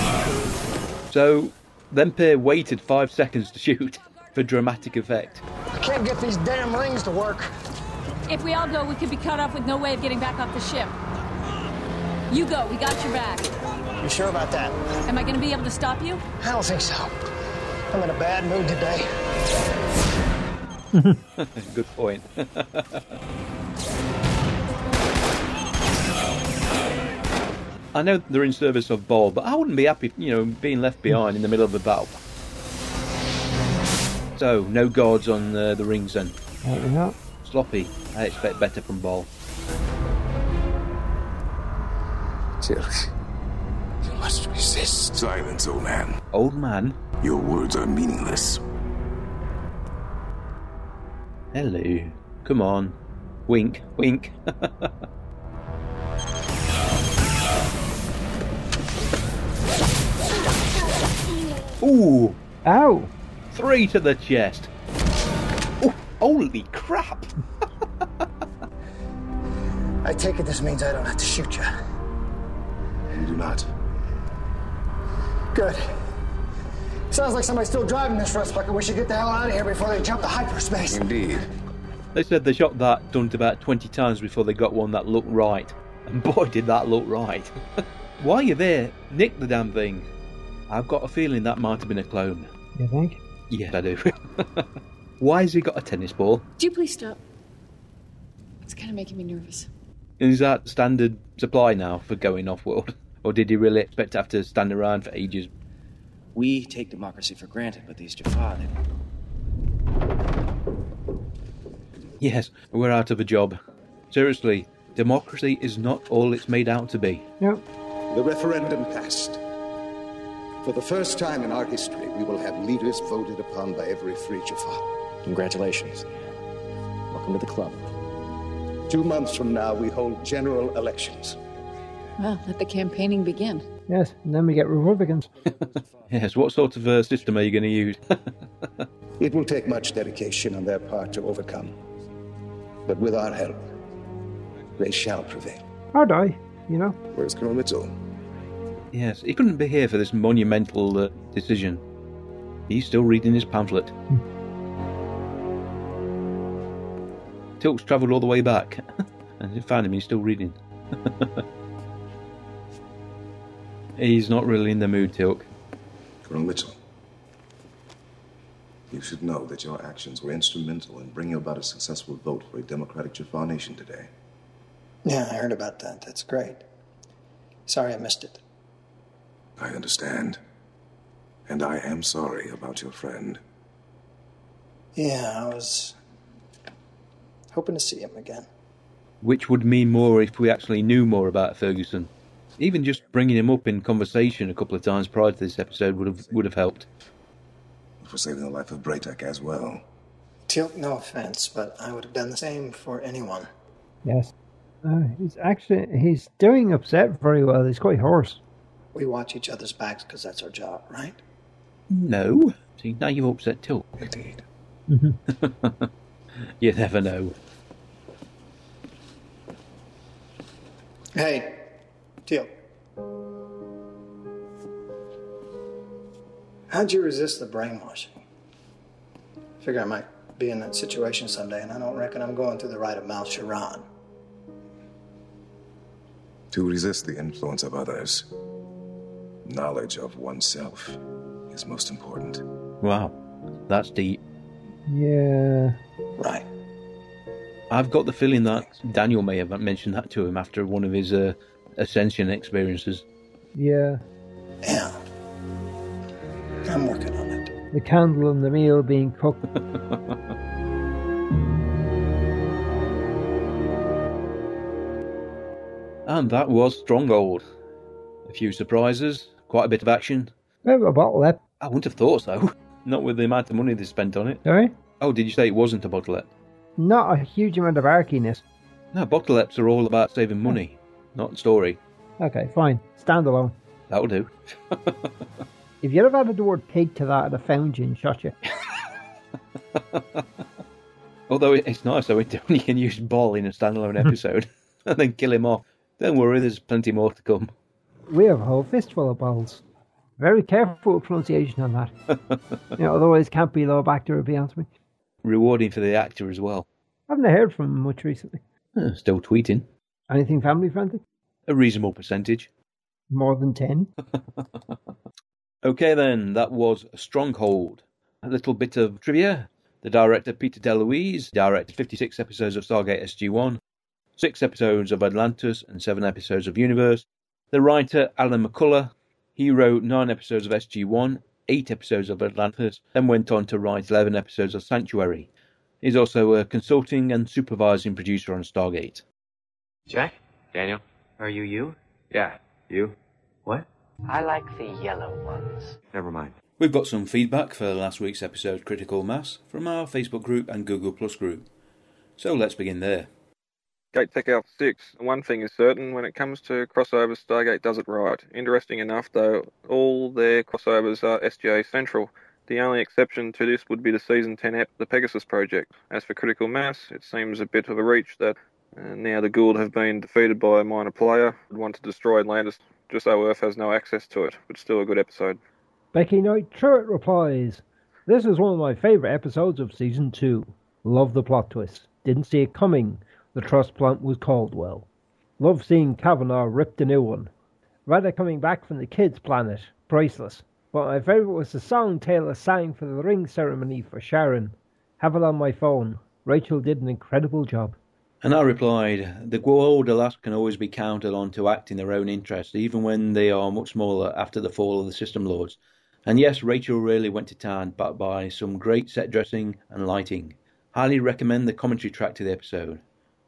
[1.12, 1.52] So,
[1.92, 3.98] then pair waited five seconds to shoot
[4.34, 5.42] for dramatic effect.
[5.72, 7.44] I can't get these damn rings to work.
[8.30, 10.40] If we all go, we could be cut off with no way of getting back
[10.40, 10.88] off the ship.
[12.32, 13.40] You go, we got your back.
[14.04, 14.72] You sure about that?
[15.08, 16.20] Am I gonna be able to stop you?
[16.44, 16.96] I don't think so.
[17.92, 19.08] I'm in a bad mood today.
[21.74, 22.24] Good point.
[27.96, 30.80] I know they're in service of Ba'al, but I wouldn't be happy, you know, being
[30.80, 32.08] left behind in the middle of a battle.
[34.38, 36.32] So, no guards on uh, the rings then.
[36.60, 37.16] Apparently not.
[37.44, 37.88] Sloppy.
[38.16, 39.26] I expect better from Ba'al.
[42.62, 43.10] Teal'c.
[44.06, 45.16] You must resist.
[45.16, 46.22] Silence, old man.
[46.32, 46.94] Old man?
[47.24, 48.60] Your words are meaningless.
[51.54, 52.12] Hello.
[52.44, 52.94] Come on.
[53.48, 54.32] Wink, wink.
[61.82, 62.36] Ooh!
[62.66, 63.08] Ow!
[63.54, 64.68] Three to the chest.
[65.84, 67.26] Ooh, holy crap!
[70.04, 71.64] I take it this means I don't have to shoot you.
[73.20, 73.66] You do not.
[75.54, 75.76] Good.
[77.12, 78.74] Sounds like somebody's still driving this rust bucket.
[78.74, 80.98] We should get the hell out of here before they jump to hyperspace.
[80.98, 81.40] Indeed.
[82.14, 85.08] They said they shot that done to about 20 times before they got one that
[85.08, 85.72] looked right.
[86.06, 87.46] And boy, did that look right.
[88.24, 90.06] While you're there, nick the damn thing.
[90.70, 92.48] I've got a feeling that might have been a clone.
[92.78, 93.18] You think?
[93.50, 93.98] Yes, I do.
[95.20, 96.42] Why has he got a tennis ball?
[96.58, 97.18] Do you please stop?
[98.62, 99.68] It's kind of making me nervous.
[100.20, 102.96] Is that standard supply now for going off world?
[103.22, 105.50] Or did he really expect to have to stand around for ages?
[106.36, 108.68] We take democracy for granted, but these Jaffa, they...
[112.20, 113.58] Yes, we're out of a job.
[114.10, 117.22] Seriously, democracy is not all it's made out to be.
[117.42, 117.60] Yep.
[118.16, 119.39] The referendum passed.
[120.66, 124.16] For the first time in our history, we will have leaders voted upon by every
[124.16, 125.22] free Jaffa.
[125.24, 126.06] Congratulations.
[127.14, 127.72] Welcome to the club.
[128.90, 131.38] Two months from now, we hold general elections.
[132.20, 133.64] Well, let the campaigning begin.
[133.88, 135.30] Yes, and then we get Republicans.
[136.12, 137.96] Yes, what sort of uh, system are you going to use?
[139.20, 141.72] It will take much dedication on their part to overcome.
[142.88, 143.56] But with our help,
[144.80, 145.62] they shall prevail.
[145.94, 146.36] Or die,
[146.68, 146.90] you know.
[147.16, 147.88] Where's Colonel Mitchell?
[148.92, 151.80] Yes, he couldn't be here for this monumental uh, decision.
[152.68, 153.88] He's still reading his pamphlet.
[157.60, 158.80] Teal'c's travelled all the way back,
[159.40, 159.94] and he found him.
[159.94, 160.54] He's still reading.
[163.98, 165.42] he's not really in the mood, Teal'c.
[166.24, 166.76] Colonel Mitchell.
[168.92, 172.58] You should know that your actions were instrumental in bringing about a successful vote for
[172.58, 174.08] a democratic Jaffa nation today.
[175.06, 176.02] Yeah, I heard about that.
[176.02, 176.56] That's great.
[177.68, 178.40] Sorry I missed it.
[179.62, 180.38] I understand.
[181.48, 183.40] And I am sorry about your friend.
[184.96, 185.96] Yeah, I was
[187.54, 188.46] hoping to see him again.
[189.22, 192.08] Which would mean more if we actually knew more about Ferguson.
[192.60, 195.96] Even just bringing him up in conversation a couple of times prior to this episode
[195.96, 196.86] would have would have helped.
[198.04, 199.82] For saving the life of Bra'tac as well.
[200.48, 203.48] Teal'c, no offense, but I would have done the same for anyone.
[204.04, 204.34] Yes.
[204.86, 207.66] Uh, he's actually he's doing upset very well.
[207.66, 208.40] He's quite hoarse.
[208.94, 211.14] We watch each other's backs because that's our job, right?
[211.90, 212.54] No.
[212.82, 213.86] See, now you've upset Teal'c.
[214.00, 214.44] Indeed.
[216.60, 217.34] you never know.
[221.14, 221.56] Hey,
[222.26, 222.50] Teal'c.
[226.70, 228.12] How'd you resist the brainwashing?
[229.62, 230.06] Figure I might
[230.38, 233.06] be in that situation someday, and I don't reckon I'm going through the rite of
[233.06, 233.82] Mal Sharan.
[236.52, 238.26] To resist the influence of others,
[239.50, 240.98] knowledge of oneself
[241.52, 242.42] is most important.
[242.82, 243.12] Wow,
[243.68, 244.22] that's deep.
[244.90, 245.74] Yeah.
[246.18, 246.46] Right.
[247.72, 250.92] I've got the feeling that Daniel may have mentioned that to him after one of
[250.92, 251.34] his uh,
[251.78, 253.04] ascension experiences.
[253.56, 253.98] Yeah.
[254.64, 254.92] Yeah.
[256.70, 257.74] I'm working on it.
[257.74, 259.46] The candle and the meal being cooked.
[266.10, 267.44] And that was Stronghold.
[268.30, 270.30] A few surprises, quite a bit of action.
[270.66, 271.24] A bottle.
[271.26, 272.54] I wouldn't have thought so.
[272.86, 274.40] Not with the amount of money they spent on it.
[274.44, 274.66] Sorry?
[274.66, 274.70] Eh?
[275.02, 276.26] Oh, did you say it wasn't a bottleette?
[276.78, 278.42] Not a huge amount of archiness.
[278.94, 280.78] No, bottleettes are all about saving money,
[281.16, 281.78] not story.
[282.22, 282.80] Okay, fine.
[282.98, 283.52] Standalone.
[283.90, 284.30] That'll do.
[285.82, 288.24] If you'd have added the word pig to that, I'd have found you and shot
[288.24, 288.34] you.
[291.30, 294.50] Although it's nice, though, it only can use Ba'al in a standalone episode
[294.86, 295.64] and then kill him off.
[296.00, 297.50] Don't worry, there's plenty more to come.
[298.12, 299.62] We have a whole fistful of balls.
[300.18, 301.92] Very careful with pronunciation on that.
[302.72, 304.78] you know, otherwise can't be low back to be honest with me.
[305.24, 306.68] Rewarding for the actor as well.
[307.08, 308.40] haven't heard from him much recently.
[308.76, 309.64] Uh, Still tweeting.
[310.12, 311.00] Anything family friendly?
[311.48, 312.52] A reasonable percentage.
[313.10, 313.88] More than 10?
[315.62, 317.84] Okay, then, that was Stronghold.
[318.24, 319.50] A little bit of trivia.
[319.82, 323.60] The director, Peter DeLuise, directed 56 episodes of Stargate SG-1,
[324.16, 327.06] 6 episodes of Atlantis, and 7 episodes of Universe.
[327.52, 328.92] The writer, Alan McCullough,
[329.34, 333.90] he wrote 9 episodes of SG-1, 8 episodes of Atlantis, then went on to write
[333.90, 335.30] 11 episodes of Sanctuary.
[335.82, 339.02] He's also a consulting and supervising producer on Stargate.
[339.88, 340.14] Jack?
[340.54, 340.80] Daniel?
[341.20, 341.76] Are you you?
[342.14, 342.38] Yeah,
[342.70, 342.96] you.
[343.46, 343.66] What?
[344.08, 345.78] I like the yellow ones.
[345.94, 346.34] Never mind.
[346.60, 350.66] We've got some feedback for last week's episode, Critical Mass, from our Facebook group and
[350.66, 351.48] Google Plus group.
[352.16, 353.08] So let's begin there.
[353.92, 354.96] Gate Tech Alpha 6.
[355.00, 358.24] One thing is certain, when it comes to crossovers, Stargate does it right.
[358.36, 362.12] Interesting enough, though, all their crossovers are SGA Central.
[362.46, 365.72] The only exception to this would be the Season 10 ep, The Pegasus Project.
[365.90, 368.38] As for Critical Mass, it seems a bit of a reach that
[368.78, 372.20] uh, now the Goa'uld have been defeated by a minor player would want to destroy
[372.20, 372.60] Atlantis,
[372.90, 375.40] just so Earth has no access to it, but still a good episode.
[375.94, 377.64] Becky Knight Truitt replies,
[378.06, 380.46] This is one of my favourite episodes of season two.
[380.84, 381.88] Love the plot twist.
[382.06, 383.00] Didn't see it coming.
[383.34, 384.88] The trust plant was Caldwell.
[385.38, 387.30] Love seeing Kavanagh rip the new one.
[387.86, 389.62] Rather coming back from the kids' planet.
[389.88, 390.42] Priceless.
[390.72, 394.50] But my favourite was the song Teyla sang for the ring ceremony for Charin.
[394.98, 396.00] Have it on my phone.
[396.26, 397.76] Rachel did an incredible job.
[398.24, 402.10] And I replied, The Goa'uld can always be counted on to act in their own
[402.10, 405.58] interest, even when they are much smaller after the fall of the System Lords.
[406.06, 410.34] And yes, Rachel really went to town, but by some great set dressing and lighting.
[410.72, 412.80] Highly recommend the commentary track to the episode.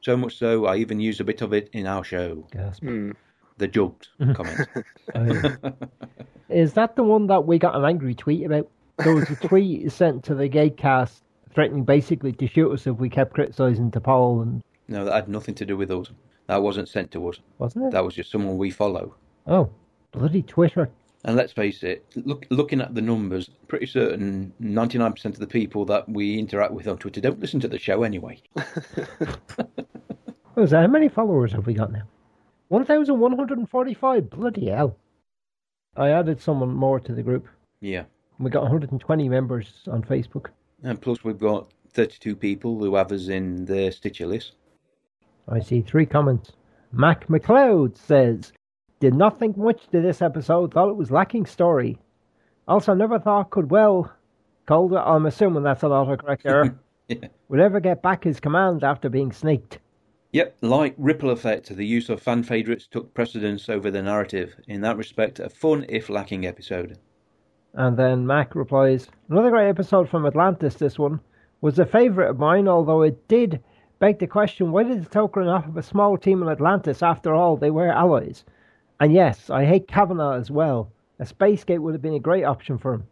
[0.01, 2.47] So much so, I even used a bit of it in our show.
[2.51, 2.81] Gasp.
[2.83, 3.11] Hmm.
[3.57, 4.67] The jugs comment.
[5.13, 5.73] Oh,
[6.49, 8.67] Is that the one that we got an angry tweet about?
[8.97, 11.21] There was a tweet sent to the Gatecast
[11.53, 15.55] threatening basically to shoot us if we kept criticising T'Pol and no, that had nothing
[15.55, 16.07] to do with us.
[16.47, 17.39] That wasn't sent to us.
[17.59, 17.91] Wasn't it?
[17.91, 19.15] That was just someone we follow.
[19.47, 19.69] oh
[20.11, 20.89] bloody Twitter.
[21.23, 25.85] And let's face it, look, looking at the numbers, pretty certain 99% of the people
[25.85, 28.41] that we interact with on Twitter don't listen to the show anyway.
[30.53, 30.81] What was that?
[30.81, 32.03] How many followers have we got now?
[32.67, 34.29] One thousand one hundred and forty-five.
[34.29, 34.97] Bloody hell!
[35.95, 37.47] I added someone more to the group.
[37.81, 38.03] Yeah.
[38.39, 40.47] we've got 120 members on Facebook.
[40.83, 44.53] And plus, we've got 32 people who have us in their Stitcher list.
[45.49, 46.51] I see three comments.
[46.93, 48.53] Mac McLeod says,
[49.01, 51.97] Did not think much to this episode, thought it was lacking story.
[52.67, 54.13] Also, never thought could well.
[54.67, 56.79] Calder, I'm assuming that's an autocorrect error.
[57.07, 57.17] Yeah.
[57.49, 59.79] Would ever get back his command after being sneaked.
[60.33, 64.55] Yep, like Ripple Effect, the use of fan favourites took precedence over the narrative.
[64.67, 66.99] In that respect, a fun, if lacking, episode.
[67.73, 71.19] And then Mac replies, Another great episode from Atlantis, this one.
[71.59, 73.61] Was a favourite of mine, although it did
[73.97, 77.01] beg the question why did the Tok'ra not have a small team in Atlantis?
[77.01, 78.45] After all, they were allies.
[79.01, 80.91] And yes, I hate Kavanagh as well.
[81.17, 83.03] A space gate would have been a great option for him.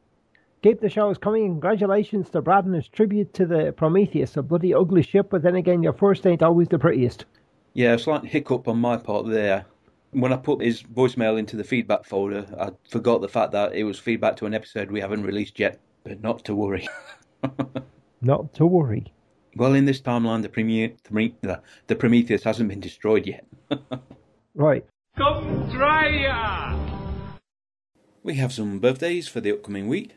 [0.62, 1.48] Keep the shows coming.
[1.48, 5.56] Congratulations to Brad and his tribute to the Prometheus, a bloody ugly ship, but then
[5.56, 7.26] again, your first ain't always the prettiest.
[7.74, 9.66] Yeah, a slight hiccup on my part there.
[10.12, 13.84] When I put his voicemail into the feedback folder, I forgot the fact that it
[13.84, 15.80] was feedback to an episode we haven't released yet.
[16.04, 16.88] But not to worry.
[18.22, 19.12] Not to worry.
[19.56, 23.46] Well, in this timeline, the, the, the Prometheus hasn't been destroyed yet.
[24.56, 24.84] Right.
[25.20, 25.60] Come!
[28.24, 30.12] We have some birthdays for the upcoming week.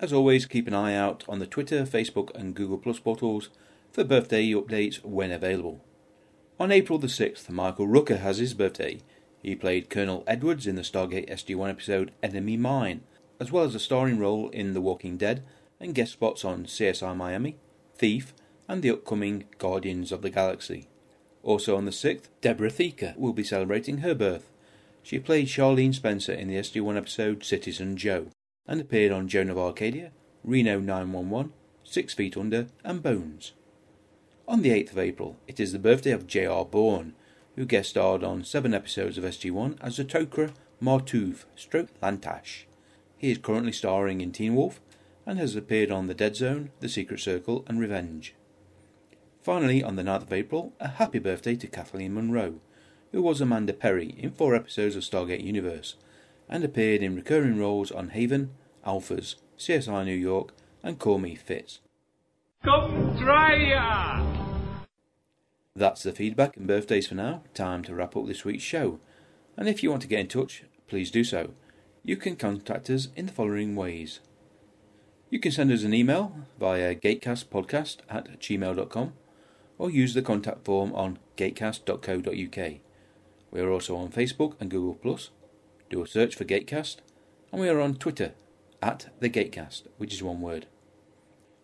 [0.00, 3.50] As always, keep an eye out on the Twitter, Facebook, and Google Plus portals
[3.92, 5.84] for birthday updates when available.
[6.58, 8.98] On April the 6th, Michael Rooker has his birthday.
[9.40, 13.02] He played Colonel Edwards in the Stargate SG1 episode Enemy Mine,
[13.38, 15.44] as well as a starring role in The Walking Dead
[15.78, 17.56] and guest spots on CSI Miami,
[17.94, 18.34] Thief,
[18.66, 20.88] and the upcoming Guardians of the Galaxy.
[21.42, 24.50] Also on the 6th, Deborah Theaker will be celebrating her birth.
[25.02, 28.26] She played Charlene Spencer in the SG1 episode Citizen Joe
[28.66, 30.12] and appeared on Joan of Arcadia,
[30.44, 33.52] Reno 911, Six Feet Under, and Bones.
[34.46, 36.64] On the 8th of April, it is the birthday of J.R.
[36.64, 37.14] Bourne,
[37.56, 42.64] who guest starred on seven episodes of SG1 as the Tok'ra Martouf stroke Lantash.
[43.16, 44.80] He is currently starring in Teen Wolf
[45.26, 48.34] and has appeared on The Dead Zone, The Secret Circle, and Revenge.
[49.42, 52.60] Finally, on the 9th of April, a happy birthday to Kathleen Munroe,
[53.10, 55.94] who was Amanda Perry in four episodes of Stargate Universe,
[56.46, 58.50] and appeared in recurring roles on Haven,
[58.86, 61.80] Alphas, CSI New York, and Call Me Fitz.
[62.62, 64.22] Come try ya!
[65.74, 67.42] That's the feedback and birthdays for now.
[67.54, 69.00] Time to wrap up this week's show.
[69.56, 71.54] And if you want to get in touch, please do so.
[72.04, 74.20] You can contact us in the following ways.
[75.30, 79.14] You can send us an email via gatecastpodcast at gmail.com
[79.80, 82.72] or use the contact form on gatecast.co.uk.
[83.50, 85.30] We are also on Facebook and Google Plus.
[85.88, 86.98] Do a search for Gatecast,
[87.50, 88.32] and we are on Twitter
[88.82, 90.66] at the Gatecast, which is one word.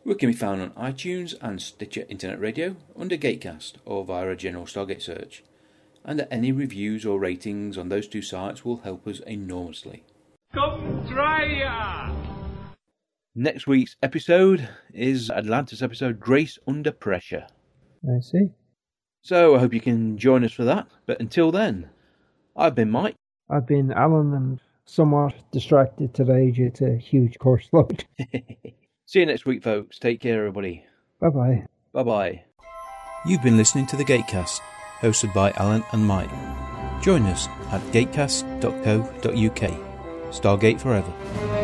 [0.02, 4.36] We can be found on iTunes and Stitcher Internet Radio under Gatecast or via a
[4.36, 5.44] general Stargate search.
[6.02, 10.04] And any reviews or ratings on those two sites will help us enormously.
[10.54, 12.14] Come try ya!
[13.34, 17.48] Next week's episode is Atlantis episode Grace Under Pressure.
[18.08, 18.50] I see.
[19.22, 20.86] So I hope you can join us for that.
[21.06, 21.90] But until then,
[22.56, 23.16] I've been Mike.
[23.50, 28.04] I've been Alan and somewhat distracted today due to a huge course load.
[29.06, 29.98] See you next week, folks.
[29.98, 30.84] Take care, everybody.
[31.20, 31.66] Bye bye.
[31.92, 32.44] Bye bye.
[33.24, 34.60] You've been listening to the Gatecast,
[35.00, 36.30] hosted by Alan and Mike.
[37.02, 39.70] Join us at gatecast.co.uk.
[40.32, 41.55] Stargate Forever.